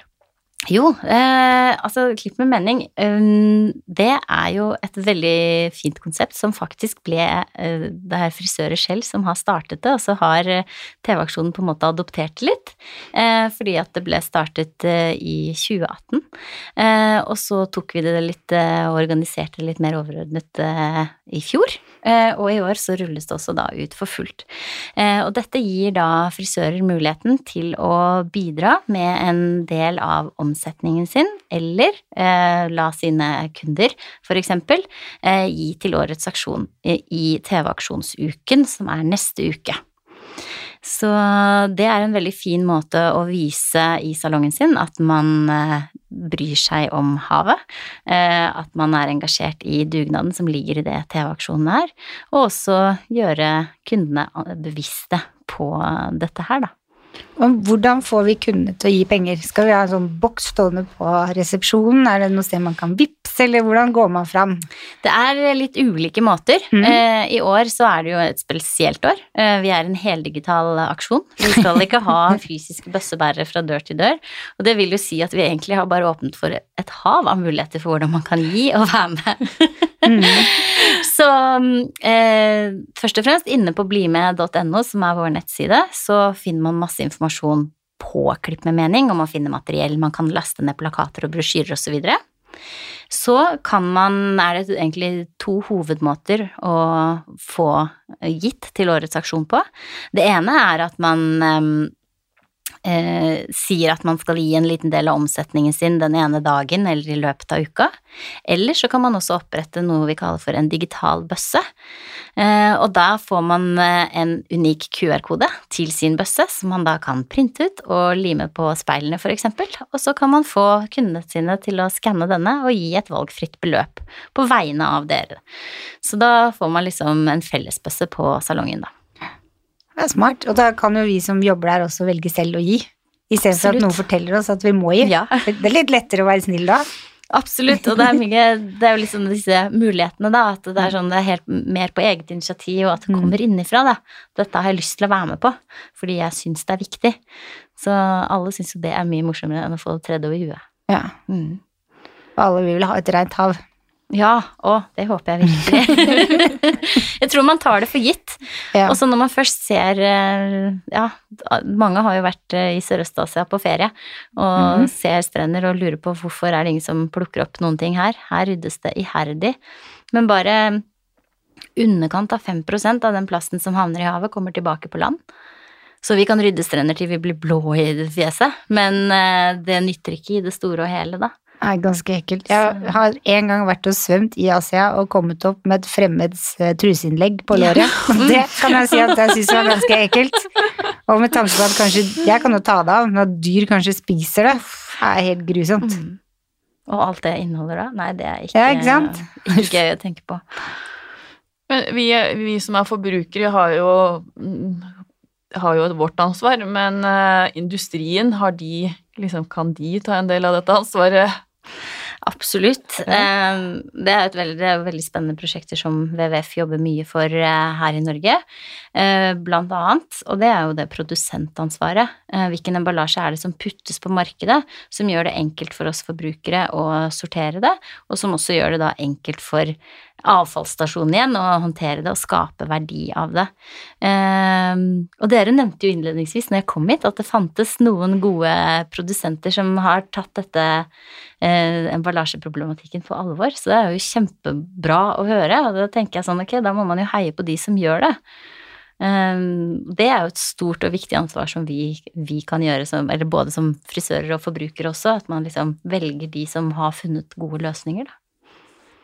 Jo, 0.71 0.93
eh, 1.03 1.71
altså 1.83 2.05
Klipp 2.15 2.37
med 2.39 2.51
mening, 2.53 2.81
um, 2.95 3.73
det 3.83 4.13
er 4.15 4.49
jo 4.55 4.69
et 4.85 4.95
veldig 4.95 5.73
fint 5.75 5.97
konsept 5.99 6.37
som 6.37 6.53
faktisk 6.55 7.01
ble 7.07 7.19
uh, 7.25 7.87
Det 7.91 8.19
er 8.27 8.31
frisører 8.31 8.79
selv 8.79 9.03
som 9.03 9.25
har 9.27 9.35
startet 9.39 9.81
det, 9.83 9.91
og 9.91 9.99
så 9.99 10.15
har 10.21 10.47
eh, 10.47 10.67
TV-aksjonen 11.03 11.51
på 11.55 11.63
en 11.63 11.69
måte 11.71 11.89
adoptert 11.89 12.37
det 12.39 12.47
litt. 12.47 12.73
Uh, 13.11 13.49
fordi 13.51 13.75
at 13.81 13.91
det 13.95 14.03
ble 14.05 14.19
startet 14.23 14.85
i 14.85 15.51
2018. 15.57 16.21
Eh, 16.79 17.19
og 17.27 17.35
så 17.39 17.63
tok 17.71 17.95
vi 17.97 18.03
det 18.05 18.13
litt 18.23 18.53
og 18.53 18.97
organiserte 18.99 19.59
det 19.59 19.67
litt 19.67 19.81
mer 19.83 19.97
overordnet 19.97 20.59
i 21.33 21.41
fjor. 21.43 21.75
Og 22.37 22.47
i 22.51 22.59
år 22.63 22.79
så 22.79 22.95
rulles 22.99 23.27
det 23.29 23.35
også 23.35 23.55
da 23.57 23.67
ut 23.73 23.95
for 23.97 24.09
fullt. 24.09 24.43
Og 24.97 25.31
dette 25.35 25.61
gir 25.63 25.93
da 25.95 26.27
frisører 26.33 26.83
muligheten 26.85 27.39
til 27.47 27.73
å 27.79 28.23
bidra 28.27 28.75
med 28.91 29.11
en 29.23 29.43
del 29.69 30.01
av 30.03 30.33
omsetningen 30.53 31.09
sin, 31.09 31.29
eller 31.51 31.97
eh, 32.15 32.69
la 32.71 32.91
sine 32.95 33.49
kunder 33.57 33.93
eksempel 34.43 34.83
eh, 35.21 35.47
gi 35.49 35.73
til 35.81 35.97
årets 35.99 36.29
aksjon 36.29 36.67
eh, 36.85 37.01
i 37.11 37.39
TV-aksjonsuken, 37.43 38.67
som 38.69 38.91
er 38.93 39.03
neste 39.07 39.49
uke. 39.53 39.75
Så 40.83 41.07
det 41.71 41.85
er 41.87 42.03
en 42.03 42.15
veldig 42.15 42.33
fin 42.35 42.63
måte 42.67 42.99
å 43.15 43.23
vise 43.29 43.83
i 44.03 44.11
salongen 44.19 44.51
sin 44.51 44.75
at 44.79 44.99
man 44.99 45.47
eh, 45.47 45.85
bryr 46.33 46.59
seg 46.59 46.91
om 46.95 47.15
havet, 47.29 47.61
eh, 48.03 48.49
at 48.51 48.69
man 48.77 48.95
er 48.99 49.13
engasjert 49.13 49.63
i 49.63 49.85
dugnaden 49.87 50.35
som 50.35 50.49
ligger 50.51 50.81
i 50.81 50.85
det 50.85 50.99
TV-aksjonen 51.13 51.71
er, 51.79 51.95
og 52.33 52.49
også 52.49 52.79
gjøre 53.15 53.53
kundene 53.87 54.27
bevisste 54.59 55.23
på 55.47 55.71
dette 56.19 56.49
her, 56.49 56.67
da. 56.67 56.73
Og 57.41 57.55
hvordan 57.65 58.01
får 58.05 58.25
vi 58.27 58.35
kundene 58.47 58.75
til 58.77 58.89
å 58.89 58.93
gi 58.93 59.03
penger? 59.09 59.39
Skal 59.41 59.67
vi 59.67 59.73
ha 59.73 59.81
en 59.83 59.91
sånn 59.91 60.09
boks 60.21 60.51
stående 60.53 60.83
på 60.97 61.09
resepsjonen? 61.33 62.05
Er 62.09 62.23
det 62.23 62.29
noe 62.33 62.45
sted 62.45 62.61
man 62.63 62.77
kan 62.77 62.93
vippse, 62.99 63.47
eller 63.47 63.65
hvordan 63.65 63.93
går 63.95 64.11
man 64.13 64.27
fram? 64.29 64.55
Det 65.03 65.11
er 65.11 65.41
litt 65.57 65.79
ulike 65.79 66.21
måter. 66.25 66.61
Mm. 66.71 66.83
Eh, 66.85 67.23
I 67.37 67.41
år 67.41 67.71
så 67.73 67.87
er 67.89 68.05
det 68.05 68.13
jo 68.13 68.21
et 68.21 68.43
spesielt 68.43 69.09
år. 69.09 69.21
Eh, 69.33 69.55
vi 69.65 69.73
er 69.73 69.81
en 69.81 69.97
heldigital 69.97 70.77
aksjon. 70.85 71.25
Vi 71.41 71.51
skal 71.55 71.81
ikke 71.87 72.03
ha 72.05 72.19
fysiske 72.45 72.93
bøssebærere 72.93 73.47
fra 73.49 73.65
dør 73.65 73.83
til 73.87 73.99
dør. 73.99 74.21
Og 74.59 74.69
det 74.69 74.77
vil 74.79 74.93
jo 74.93 75.01
si 75.01 75.23
at 75.25 75.33
vi 75.33 75.45
egentlig 75.47 75.79
har 75.79 75.89
bare 75.89 76.09
åpnet 76.11 76.37
for 76.37 76.53
et 76.53 76.95
hav 77.01 77.29
av 77.29 77.41
muligheter 77.41 77.81
for 77.81 77.95
hvordan 77.95 78.13
man 78.13 78.25
kan 78.27 78.45
gi 78.53 78.69
og 78.77 78.87
være 78.93 79.09
med. 79.17 79.81
Så 81.23 81.29
eh, 82.03 82.73
først 82.99 83.19
og 83.21 83.25
fremst 83.25 83.47
inne 83.47 83.71
på 83.75 83.85
blimed.no, 83.87 84.81
som 84.83 85.05
er 85.07 85.15
vår 85.15 85.31
nettside, 85.37 85.79
så 85.95 86.17
finner 86.35 86.67
man 86.67 86.81
masse 86.83 87.03
informasjon 87.05 87.69
på 88.03 88.25
Klipp 88.43 88.65
med 88.67 88.75
mening, 88.75 89.07
og 89.11 89.21
man 89.21 89.29
finner 89.31 89.53
materiell, 89.53 89.95
man 90.01 90.11
kan 90.11 90.31
laste 90.33 90.65
ned 90.65 90.75
plakater 90.79 91.27
og 91.27 91.31
brosjyrer 91.37 91.77
osv. 91.77 91.95
Så 93.13 93.37
kan 93.63 93.87
man, 93.95 94.17
er 94.41 94.59
det 94.59 94.75
egentlig 94.75 95.11
to 95.39 95.61
hovedmåter 95.69 96.49
å 96.65 96.75
få 97.39 97.69
gitt 98.43 98.73
til 98.75 98.91
årets 98.91 99.15
aksjon 99.19 99.45
på. 99.47 99.61
Det 100.11 100.25
ene 100.27 100.57
er 100.65 100.87
at 100.89 100.99
man 101.03 101.23
eh, 102.83 103.45
sier 103.55 103.93
at 103.93 104.03
man 104.07 104.19
skal 104.21 104.37
gi 104.39 104.53
en 104.57 104.67
liten 104.67 104.91
del 104.93 105.09
av 105.09 105.21
omsetningen 105.21 105.73
sin 105.73 105.99
den 106.01 106.15
ene 106.19 106.41
dagen 106.43 106.87
eller 106.89 107.09
i 107.09 107.19
løpet 107.19 107.55
av 107.55 107.63
uka. 107.65 107.89
Eller 108.43 108.77
så 108.77 108.89
kan 108.91 109.01
man 109.05 109.17
også 109.17 109.39
opprette 109.39 109.81
noe 109.85 110.07
vi 110.09 110.17
kaller 110.19 110.41
for 110.41 110.57
en 110.57 110.69
digital 110.69 111.23
bøsse. 111.27 111.61
Eh, 112.35 112.73
og 112.75 112.93
da 112.95 113.15
får 113.21 113.43
man 113.45 113.67
eh, 113.81 114.07
en 114.19 114.35
unik 114.53 114.89
QR-kode 114.97 115.49
til 115.73 115.91
sin 115.93 116.17
bøsse, 116.19 116.47
som 116.49 116.73
man 116.73 116.85
da 116.87 116.97
kan 117.01 117.23
printe 117.29 117.69
ut 117.69 117.83
og 117.87 118.17
lime 118.19 118.49
på 118.53 118.69
speilene 118.79 119.19
eksempel. 119.33 119.69
Og 119.91 120.01
så 120.01 120.15
kan 120.17 120.33
man 120.33 120.47
få 120.47 120.85
kundene 120.93 121.23
sine 121.27 121.57
til 121.63 121.81
å 121.81 121.91
skanne 121.93 122.27
denne 122.29 122.59
og 122.65 122.73
gi 122.73 122.93
et 122.99 123.11
valgfritt 123.13 123.59
beløp 123.63 124.03
på 124.33 124.47
vegne 124.49 124.89
av 124.97 125.07
dere. 125.09 125.39
Så 126.03 126.19
da 126.19 126.51
får 126.55 126.73
man 126.73 126.85
liksom 126.85 127.27
en 127.31 127.45
fellesbøsse 127.45 128.09
på 128.13 128.35
salongen, 128.43 128.83
da. 128.83 128.91
Det 129.93 130.05
er 130.07 130.11
smart. 130.11 130.47
Og 130.49 130.57
da 130.57 130.71
kan 130.77 130.97
jo 130.97 131.05
vi 131.07 131.19
som 131.23 131.41
jobber 131.43 131.71
der 131.71 131.87
også 131.87 132.07
velge 132.09 132.31
selv 132.33 132.59
å 132.59 132.63
gi. 132.63 132.81
Istedenfor 133.33 133.77
at 133.77 133.81
noen 133.81 133.95
forteller 133.95 134.37
oss 134.39 134.51
at 134.53 134.63
vi 134.65 134.73
må 134.75 134.93
gi. 134.97 135.07
Ja. 135.11 135.25
Det 135.45 135.69
er 135.69 135.75
litt 135.79 135.93
lettere 135.93 136.25
å 136.25 136.29
være 136.29 136.45
snill 136.45 136.69
da. 136.69 136.83
Absolutt, 137.33 137.87
og 137.89 137.97
det 137.97 138.05
er, 138.05 138.17
mye, 138.19 138.41
det 138.77 138.85
er 138.85 138.91
jo 138.93 138.99
liksom 139.01 139.23
disse 139.25 139.59
mulighetene, 139.73 140.29
da. 140.29 140.41
At 140.53 140.67
det 140.67 140.77
er 140.77 140.93
sånn 140.93 141.07
det 141.09 141.17
er 141.17 141.25
helt 141.31 141.45
mer 141.49 141.89
på 141.95 142.03
eget 142.05 142.29
initiativ, 142.35 142.83
og 142.85 142.91
at 142.91 143.07
det 143.07 143.15
kommer 143.15 143.41
innifra, 143.41 143.81
da. 143.87 143.95
Dette 144.37 144.61
har 144.61 144.69
jeg 144.69 144.77
lyst 144.77 144.99
til 144.99 145.07
å 145.07 145.11
være 145.15 145.29
med 145.31 145.41
på, 145.41 145.49
fordi 145.97 146.19
jeg 146.19 146.37
syns 146.37 146.67
det 146.67 146.75
er 146.75 146.83
viktig. 146.83 147.13
Så 147.85 147.95
alle 147.95 148.53
syns 148.53 148.75
jo 148.75 148.83
det 148.83 148.93
er 148.93 149.09
mye 149.09 149.25
morsommere 149.25 149.65
enn 149.65 149.73
å 149.73 149.81
få 149.81 149.95
det 149.97 150.05
tredd 150.05 150.27
over 150.29 150.37
huet. 150.37 150.69
Ja. 150.93 151.01
Mm. 151.31 151.57
Og 152.35 152.43
alle 152.45 152.65
vil 152.67 152.85
ha 152.85 152.99
et 153.01 153.13
rent 153.15 153.39
hav. 153.39 153.57
Ja, 154.13 154.35
å, 154.61 154.75
det 154.93 155.07
håper 155.09 155.39
jeg 155.39 155.47
virkelig. 155.49 156.43
jeg 157.23 157.29
tror 157.33 157.45
man 157.47 157.57
tar 157.61 157.81
det 157.81 157.89
for 157.89 158.03
gitt. 158.03 158.35
Ja. 158.77 158.87
Og 158.91 158.97
så 158.99 159.07
når 159.09 159.19
man 159.23 159.31
først 159.33 159.63
ser 159.65 159.97
eh, 160.05 160.67
Ja, 160.93 161.07
mange 161.65 162.03
har 162.05 162.19
jo 162.19 162.25
vært 162.27 162.53
eh, 162.57 162.75
i 162.77 162.83
Sørøst-Asia 162.85 163.47
på 163.49 163.57
ferie 163.63 163.89
og 164.37 164.83
Mhm. 164.83 164.87
ser 164.93 165.21
strender 165.25 165.65
og 165.71 165.79
lurer 165.81 165.97
på 165.97 166.13
hvorfor 166.19 166.53
er 166.53 166.63
det 166.63 166.75
ingen 166.75 166.85
som 166.85 167.07
plukker 167.13 167.41
opp 167.47 167.57
noen 167.63 167.77
ting 167.81 167.97
her. 167.97 168.13
Her 168.29 168.45
ryddes 168.51 168.77
det 168.85 168.93
iherdig. 169.01 169.55
Men 170.13 170.27
bare 170.29 170.57
underkant 171.79 172.33
av 172.33 172.41
5% 172.43 173.05
av 173.07 173.13
den 173.17 173.25
plasten 173.29 173.61
som 173.61 173.73
havner 173.77 174.01
i 174.03 174.07
havet, 174.09 174.31
kommer 174.33 174.53
tilbake 174.53 174.89
på 174.93 174.99
land. 175.01 175.19
Så 176.03 176.17
vi 176.19 176.25
kan 176.27 176.41
rydde 176.43 176.63
strender 176.65 176.97
til 176.99 177.07
vi 177.07 177.17
blir 177.23 177.37
blå 177.39 177.61
i 177.79 177.85
fjeset, 178.11 178.51
men 178.69 179.07
eh, 179.13 179.53
det 179.63 179.77
nytter 179.85 180.17
ikke 180.17 180.37
i 180.37 180.41
det 180.43 180.51
store 180.53 180.83
og 180.83 180.91
hele, 180.91 181.17
da. 181.21 181.29
Er 181.63 181.77
ganske 181.79 182.15
ekkelt. 182.17 182.49
Jeg 182.51 182.93
har 182.95 183.13
en 183.35 183.51
gang 183.51 183.61
vært 183.69 183.87
og 183.87 183.95
svømt 183.95 184.33
i 184.41 184.49
Asia 184.51 184.89
og 184.99 185.07
kommet 185.13 185.45
opp 185.47 185.61
med 185.69 185.83
et 185.83 185.87
fremmeds 185.87 186.41
eh, 186.59 186.73
truseinnlegg 186.79 187.45
på 187.47 187.55
låret. 187.61 187.93
Og 188.11 188.25
det 188.31 188.41
kan 188.57 188.75
jeg 188.81 188.89
si 188.91 188.99
at 189.03 189.15
jeg 189.21 189.37
syns 189.37 189.53
var 189.55 189.69
ganske 189.71 189.99
ekkelt. 190.07 190.39
Og 191.07 191.21
med 191.23 191.31
tanke 191.35 191.53
på 191.55 191.63
at 191.65 191.77
kanskje 191.77 192.03
Jeg 192.27 192.43
kan 192.43 192.55
jo 192.55 192.59
ta 192.63 192.81
det 192.83 192.95
av, 192.95 193.07
men 193.07 193.23
at 193.23 193.37
dyr 193.43 193.67
kanskje 193.69 193.95
spiser 193.95 194.49
det, 194.51 194.57
er 195.03 195.27
helt 195.29 195.45
grusomt. 195.47 195.95
Mm. 195.95 196.11
Og 196.91 197.05
alt 197.05 197.21
det 197.23 197.37
inneholder 197.39 197.79
da? 197.79 197.85
Nei, 197.95 198.09
det 198.17 198.27
er 198.27 198.41
ikke, 198.43 198.59
Ja, 198.59 198.73
ikke 198.75 198.89
sant? 198.89 199.21
ikke 199.55 199.77
gøy 199.77 199.93
å 199.93 200.01
tenke 200.01 200.25
på. 200.27 200.39
Men 201.71 201.87
vi, 201.95 202.09
vi 202.41 202.57
som 202.61 202.75
er 202.75 202.87
forbrukere, 202.87 203.53
har 203.53 203.77
jo, 203.77 203.93
mm, 204.35 204.83
har 205.63 205.79
jo 205.79 205.87
vårt 205.99 206.19
ansvar, 206.19 206.59
men 206.67 206.99
eh, 207.07 207.55
industrien, 207.59 208.35
har 208.41 208.55
de, 208.59 208.89
liksom, 209.15 209.47
kan 209.47 209.71
de 209.77 209.95
ta 210.03 210.19
en 210.19 210.29
del 210.31 210.43
av 210.49 210.59
dette 210.59 210.75
ansvaret? 210.75 211.39
Absolutt. 212.27 212.99
Ja. 213.03 213.55
Det 213.91 214.13
er 214.13 214.27
et 214.27 214.37
veldig, 214.37 214.69
veldig 214.85 215.03
spennende 215.03 215.35
prosjekter 215.39 215.79
som 215.79 216.05
WWF 216.13 216.53
jobber 216.61 216.81
mye 216.81 217.05
for 217.07 217.27
eh, 217.27 217.73
her 217.79 217.97
i 217.97 218.03
Norge, 218.03 218.37
eh, 218.95 219.31
blant 219.35 219.73
annet. 219.75 220.21
Og 220.31 220.39
det 220.41 220.51
er 220.51 220.61
jo 220.67 220.77
det 220.77 220.87
produsentansvaret. 220.93 222.15
Eh, 222.31 222.47
Hvilken 222.53 222.79
emballasje 222.79 223.23
er 223.23 223.35
det 223.35 223.41
som 223.43 223.55
puttes 223.55 223.99
på 224.03 224.11
markedet, 224.13 224.61
som 224.93 225.11
gjør 225.11 225.27
det 225.29 225.35
enkelt 225.41 225.75
for 225.75 225.91
oss 225.91 226.03
forbrukere 226.07 226.69
å 226.75 226.87
sortere 227.13 227.63
det, 227.63 227.75
og 228.09 228.19
som 228.19 228.35
også 228.37 228.57
gjør 228.57 228.77
det 228.77 228.83
da 228.85 228.93
enkelt 229.03 229.43
for 229.43 229.75
avfallsstasjonen 230.23 231.15
igjen 231.17 231.35
og 231.39 231.65
håndtere 231.65 232.03
det 232.03 232.13
og 232.13 232.19
skape 232.19 232.67
verdi 232.69 233.09
av 233.17 233.33
det. 233.35 233.45
Eh, 234.03 234.83
og 235.19 235.31
dere 235.31 235.53
nevnte 235.55 235.87
jo 235.87 235.95
innledningsvis 235.95 236.49
når 236.49 236.61
jeg 236.61 236.69
kom 236.73 236.87
hit, 236.91 237.05
at 237.07 237.19
det 237.19 237.27
fantes 237.27 237.75
noen 237.83 238.19
gode 238.23 238.53
produsenter 238.93 239.53
som 239.53 239.75
har 239.83 240.07
tatt 240.15 240.31
dette 240.39 240.65
eh, 241.43 241.91
emballasjeproblematikken 241.93 243.05
på 243.05 243.17
alvor, 243.17 243.55
så 243.57 243.71
det 243.71 243.77
er 243.79 243.93
jo 243.93 244.07
kjempebra 244.07 245.03
å 245.19 245.27
høre. 245.27 245.61
Og 245.67 245.79
da 245.81 245.87
tenker 245.91 246.21
jeg 246.21 246.29
sånn, 246.29 246.43
ok, 246.43 246.59
da 246.63 246.75
må 246.75 246.87
man 246.87 247.03
jo 247.03 247.09
heie 247.15 247.35
på 247.35 247.45
de 247.47 247.59
som 247.59 247.77
gjør 247.79 248.07
det. 248.07 248.13
Eh, 249.03 249.45
det 249.99 250.07
er 250.07 250.23
jo 250.23 250.33
et 250.33 250.41
stort 250.41 250.87
og 250.87 250.95
viktig 250.95 251.19
ansvar 251.19 251.51
som 251.51 251.67
vi, 251.67 251.93
vi 252.15 252.41
kan 252.47 252.63
gjøre, 252.63 252.87
som, 252.89 253.11
eller 253.11 253.27
både 253.27 253.53
som 253.55 253.73
frisører 253.91 254.37
og 254.37 254.43
forbrukere 254.47 254.93
også, 254.93 255.19
at 255.19 255.31
man 255.31 255.47
liksom 255.47 255.77
velger 255.83 256.31
de 256.31 256.47
som 256.49 256.71
har 256.79 256.95
funnet 256.95 257.35
gode 257.39 257.63
løsninger, 257.65 258.07
da. 258.07 258.22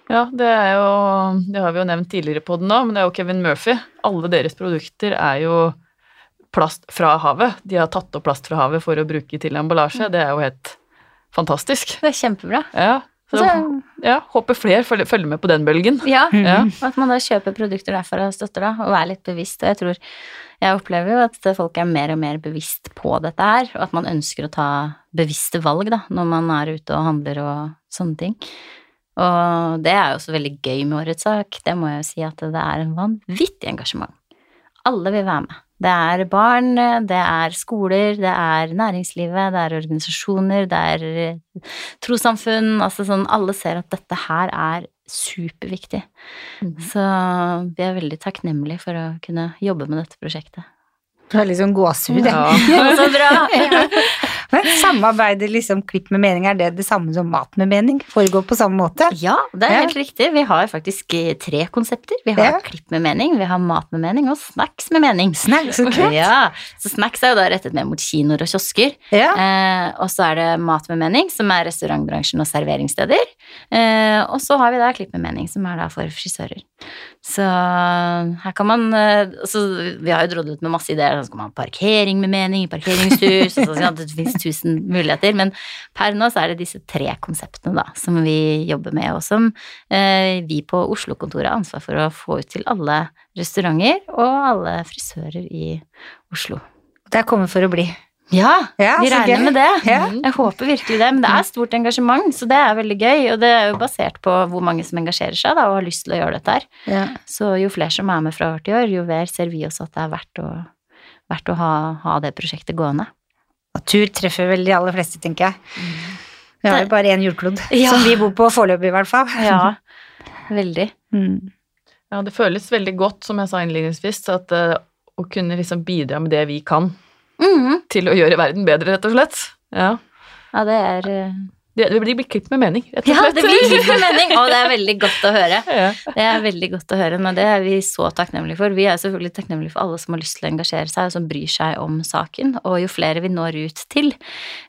Ja, 0.09 0.23
det 0.33 0.47
er 0.49 0.71
jo 0.73 0.87
Det 1.53 1.61
har 1.61 1.71
vi 1.75 1.79
jo 1.83 1.85
nevnt 1.85 2.09
tidligere 2.09 2.41
på 2.45 2.57
den 2.59 2.67
nå, 2.71 2.79
men 2.87 2.95
det 2.97 3.03
er 3.03 3.07
jo 3.09 3.13
Kevin 3.19 3.43
Murphy. 3.45 3.75
Alle 4.07 4.31
deres 4.33 4.55
produkter 4.57 5.13
er 5.13 5.43
jo 5.43 5.57
plast 6.55 6.87
fra 6.89 7.11
havet. 7.21 7.59
De 7.63 7.77
har 7.77 7.91
tatt 7.93 8.15
opp 8.17 8.25
plast 8.25 8.47
fra 8.49 8.57
havet 8.63 8.81
for 8.81 8.97
å 8.97 9.05
bruke 9.05 9.37
til 9.41 9.59
emballasje. 9.59 10.09
Det 10.09 10.23
er 10.23 10.31
jo 10.33 10.41
helt 10.41 10.71
fantastisk. 11.35 11.99
Det 12.01 12.09
er 12.09 12.17
kjempebra. 12.17 12.63
Ja, 12.73 12.95
så 13.29 13.37
Så, 13.43 13.81
ja, 14.01 14.15
håper 14.33 14.57
flere 14.57 14.81
følger, 14.83 15.05
følger 15.05 15.29
med 15.29 15.41
på 15.43 15.47
den 15.51 15.65
bølgen. 15.67 15.99
ja, 16.09 16.23
Ja. 16.33 16.63
og 16.65 16.87
at 16.87 16.97
man 16.97 17.09
da 17.13 17.19
kjøper 17.21 17.53
produkter 17.53 17.93
derfra 17.93 18.25
og 18.25 18.33
støtter 18.33 18.65
da, 18.65 18.71
og 18.87 18.95
er 18.97 19.11
litt 19.11 19.21
bevisst. 19.23 19.61
Og 19.61 19.69
jeg 19.69 19.77
tror 19.83 19.99
Jeg 20.59 20.75
opplever 20.75 21.13
jo 21.13 21.19
at 21.23 21.55
folk 21.55 21.77
er 21.77 21.85
mer 21.87 22.11
og 22.11 22.17
mer 22.19 22.37
bevisst 22.37 22.89
på 22.97 23.13
dette 23.23 23.39
her, 23.39 23.69
og 23.77 23.83
at 23.85 23.93
man 23.93 24.09
ønsker 24.09 24.43
å 24.43 24.51
ta 24.51 24.65
bevisste 25.15 25.61
valg 25.63 25.87
da, 25.93 26.01
når 26.09 26.25
man 26.27 26.49
er 26.51 26.73
ute 26.75 26.91
og 26.97 27.05
handler 27.05 27.39
og 27.45 27.69
sånne 27.93 28.17
ting. 28.17 28.35
Og 29.19 29.81
det 29.83 29.93
er 29.93 30.11
jo 30.11 30.19
også 30.19 30.35
veldig 30.35 30.53
gøy 30.63 30.83
med 30.87 30.99
årets 31.01 31.25
sak. 31.27 31.59
Det 31.65 31.75
må 31.77 31.89
jeg 31.91 32.03
jo 32.03 32.09
si 32.09 32.25
at 32.25 32.43
det 32.43 32.61
er 32.61 32.83
en 32.85 32.93
vanvittig 32.97 33.71
engasjement. 33.71 34.15
Alle 34.87 35.11
vil 35.13 35.27
være 35.27 35.45
med. 35.47 35.57
Det 35.79 35.91
er 35.91 36.25
barn, 36.27 36.73
det 37.07 37.19
er 37.19 37.53
skoler, 37.55 38.17
det 38.19 38.31
er 38.31 38.73
næringslivet, 38.75 39.53
det 39.55 39.61
er 39.61 39.75
organisasjoner, 39.77 40.65
det 40.67 40.79
er 40.93 41.05
eh, 41.07 41.75
trossamfunn. 42.03 42.81
Altså 42.83 43.05
sånn, 43.07 43.23
alle 43.31 43.55
ser 43.55 43.79
at 43.79 43.87
dette 43.93 44.17
her 44.25 44.51
er 44.51 44.89
superviktig. 45.09 46.01
Så 46.91 47.05
vi 47.71 47.85
er 47.85 47.95
veldig 47.95 48.19
takknemlige 48.21 48.83
for 48.83 48.99
å 48.99 49.05
kunne 49.23 49.53
jobbe 49.63 49.87
med 49.87 50.03
dette 50.03 50.19
prosjektet. 50.19 50.67
Du 51.29 51.37
har 51.37 51.47
liksom 51.47 51.71
gåsehud. 51.77 52.25
jeg. 52.25 52.59
Ja. 52.73 52.85
Så 52.97 53.07
bra! 53.13 53.31
Men 54.51 54.65
samarbeider 54.81 55.47
liksom 55.51 55.81
Klipp 55.89 56.09
med 56.11 56.19
mening, 56.23 56.45
er 56.49 56.55
det 56.57 56.71
det 56.77 56.85
samme 56.85 57.13
som 57.13 57.29
Mat 57.29 57.55
med 57.57 57.69
mening? 57.69 57.99
Foregår 58.09 58.43
på 58.49 58.55
samme 58.57 58.77
måte? 58.79 59.07
Ja, 59.21 59.35
det 59.53 59.67
er 59.69 59.73
Ja. 59.75 59.81
helt 59.85 59.95
riktig. 59.95 60.31
Vi 60.33 60.43
har 60.43 60.67
faktisk 60.67 61.13
eh, 61.13 61.33
tre 61.35 61.65
konsepter. 61.67 62.15
Vi 62.25 62.31
har 62.33 62.43
Ja. 62.53 62.59
klipp 62.59 62.89
med 62.91 63.01
mening, 63.01 63.37
vi 63.37 63.45
har 63.45 63.59
mat 63.59 63.91
med 63.91 64.01
mening 64.01 64.29
og 64.29 64.37
snacks 64.37 64.89
med 64.91 65.01
mening. 65.01 65.33
Snacks, 65.35 65.77
så 65.77 65.85
kult. 65.91 66.11
Ja, 66.13 66.51
så 66.81 66.89
snacks 66.89 67.21
er 67.23 67.29
jo 67.35 67.35
da 67.35 67.49
rettet 67.49 67.73
mer 67.73 67.85
mot 67.85 67.99
kinoer 67.99 68.41
og 68.41 68.47
kiosker. 68.47 68.95
Ja. 69.11 69.31
Eh, 69.37 69.93
og 70.01 70.09
så 70.09 70.31
er 70.31 70.35
det 70.35 70.59
mat 70.59 70.89
med 70.89 70.97
mening, 70.99 71.29
som 71.29 71.49
er 71.51 71.65
restaurantbransjen 71.69 72.39
og 72.41 72.47
serveringssteder. 72.47 73.25
Eh, 73.71 74.21
og 74.29 74.39
så 74.41 74.57
har 74.57 74.71
vi 74.71 74.77
da 74.81 74.91
klipp 74.93 75.13
med 75.13 75.21
mening, 75.21 75.47
som 75.49 75.65
er 75.65 75.77
da 75.77 75.87
for 75.89 76.03
frisører. 76.09 76.63
Så 77.21 77.43
her 77.43 78.53
kan 78.55 78.65
man 78.69 78.93
eh, 78.93 79.25
så 79.45 79.59
Vi 80.01 80.11
har 80.11 80.25
jo 80.25 80.35
drodlet 80.35 80.61
med 80.63 80.71
masse 80.71 80.93
ideer. 80.93 81.19
Så 81.19 81.27
skal 81.27 81.37
man 81.41 81.51
ha 81.51 81.63
parkering 81.63 82.19
med 82.21 82.29
mening, 82.31 82.67
parkeringshus 82.71 83.57
og 83.65 83.75
sånn, 83.75 83.95
Det 83.99 84.09
finnes 84.15 84.38
tusen 84.41 84.81
muligheter. 84.89 85.35
Men 85.37 85.53
per 85.97 86.17
nå 86.17 86.31
så 86.33 86.43
er 86.43 86.53
det 86.53 86.63
disse 86.63 86.81
tre 86.89 87.13
konseptene 87.23 87.75
da, 87.81 87.87
som 87.99 88.17
vi 88.25 88.65
jobber 88.69 88.95
med, 88.95 89.11
og 89.17 89.23
som 89.25 89.51
eh, 89.91 90.41
vi 90.49 90.61
på 90.65 90.81
Oslo-kontoret 90.95 91.51
har 91.51 91.59
ansvar 91.59 91.83
for 91.85 91.99
å 91.99 92.09
få 92.13 92.41
ut 92.41 92.51
til 92.55 92.65
alle 92.69 93.03
restauranter 93.37 94.01
og 94.15 94.51
alle 94.53 94.79
frisører 94.89 95.45
i 95.45 95.73
Oslo. 96.33 96.59
Det 97.09 97.23
er 97.23 97.27
kommet 97.29 97.49
for 97.51 97.65
å 97.65 97.71
bli. 97.71 97.87
Ja, 98.29 98.67
Ja, 98.77 98.99
vi 99.01 99.09
regner 99.09 99.41
med 99.41 99.55
det. 99.57 99.69
Ja. 99.89 100.03
Jeg 100.13 100.33
håper 100.35 100.67
virkelig 100.69 100.99
det, 101.01 101.07
men 101.15 101.23
det 101.23 101.29
er 101.33 101.45
stort 101.47 101.73
engasjement, 101.73 102.29
så 102.35 102.45
det 102.49 102.57
er 102.61 102.75
veldig 102.77 102.97
gøy. 103.01 103.21
Og 103.33 103.39
det 103.41 103.49
er 103.49 103.71
jo 103.71 103.79
basert 103.81 104.19
på 104.21 104.33
hvor 104.51 104.61
mange 104.61 104.85
som 104.85 104.99
engasjerer 105.01 105.37
seg 105.37 105.57
da, 105.57 105.65
og 105.69 105.79
har 105.79 105.87
lyst 105.87 106.05
til 106.05 106.13
å 106.13 106.19
gjøre 106.21 106.37
dette 106.37 106.57
her. 106.59 106.67
Ja. 106.85 107.05
Så 107.29 107.55
jo 107.57 107.71
flere 107.73 107.95
som 107.95 108.11
er 108.13 108.21
med 108.27 108.35
fra 108.37 108.51
år 108.53 108.61
til 108.65 108.77
år, 108.77 108.85
jo 108.93 109.05
mer 109.09 109.31
ser 109.31 109.49
vi 109.49 109.63
også 109.65 109.87
at 109.87 109.95
det 109.97 110.03
er 110.05 110.13
verdt 110.13 110.43
å, 110.45 110.49
verdt 111.33 111.49
å 111.49 111.57
ha, 111.57 111.71
ha 112.05 112.19
det 112.21 112.35
prosjektet 112.37 112.77
gående. 112.77 113.09
Og 113.77 113.85
tur 113.85 114.09
treffer 114.15 114.49
vel 114.49 114.65
de 114.65 114.73
aller 114.75 114.95
fleste, 114.95 115.21
tenker 115.21 115.49
jeg. 115.49 115.85
Vi 116.59 116.71
har 116.71 116.81
jo 116.83 116.89
bare 116.91 117.13
én 117.13 117.23
jordklod, 117.23 117.61
Ja. 117.75 117.93
som 117.93 118.03
vi 118.07 118.17
bor 118.19 118.33
på 118.35 118.49
foreløpig, 118.53 118.89
i 118.89 118.95
hvert 118.95 119.09
fall. 119.09 119.29
Ja, 119.45 119.75
veldig. 120.51 120.89
Mm. 121.15 121.51
Ja, 122.09 122.23
det 122.25 122.33
føles 122.33 122.71
veldig 122.73 122.95
godt, 122.97 123.23
som 123.27 123.39
jeg 123.39 123.51
sa 123.51 123.61
innledningsvis, 123.63 124.23
at 124.33 124.51
uh, 124.55 124.75
å 125.19 125.27
kunne 125.29 125.57
liksom 125.59 125.85
bidra 125.87 126.19
med 126.23 126.33
det 126.33 126.47
vi 126.49 126.59
kan 126.65 126.89
mm. 127.39 127.85
til 127.93 128.09
å 128.09 128.17
gjøre 128.17 128.39
verden 128.39 128.65
bedre, 128.67 128.95
rett 128.95 129.07
og 129.07 129.13
slett. 129.15 129.39
Ja. 129.75 129.93
Ja, 130.49 130.63
det 130.65 130.77
er 130.81 131.07
eh, 131.13 131.33
Det, 131.79 131.87
det 131.93 131.99
blir 132.03 132.27
klipp 132.27 132.49
med 132.51 132.59
mening, 132.65 132.85
rett 132.91 133.05
og 133.07 133.11
Ja, 133.13 133.25
det 133.31 133.43
blir 133.45 133.61
klipp 133.71 133.87
med 133.87 134.01
mening, 134.07 134.33
og 134.35 134.49
det 134.51 134.57
er 134.57 134.71
veldig 134.73 134.95
godt 134.99 135.27
å 135.29 135.33
høre. 135.35 135.59
Ja. 135.79 135.89
Det 136.17 136.25
er 136.25 136.41
veldig 136.43 136.71
godt 136.75 136.95
å 136.95 136.99
høre, 136.99 137.19
men 137.23 137.37
det 137.37 137.45
er 137.47 137.63
vi 137.63 137.77
så 137.85 138.09
takknemlige 138.15 138.59
for. 138.59 138.75
Vi 138.75 138.87
er 138.91 138.99
selvfølgelig 138.99 139.35
takknemlige 139.37 139.75
for 139.75 139.85
alle 139.85 139.99
som 140.01 140.15
har 140.15 140.23
lyst 140.23 140.39
til 140.39 140.49
å 140.49 140.51
engasjere 140.51 140.91
seg, 140.91 141.07
og 141.07 141.15
som 141.15 141.29
bryr 141.29 141.53
seg 141.53 141.77
om 141.79 142.01
saken. 142.05 142.57
Og 142.65 142.81
jo 142.83 142.91
flere 142.91 143.23
vi 143.23 143.31
når 143.31 143.61
ut 143.69 143.85
til 143.93 144.11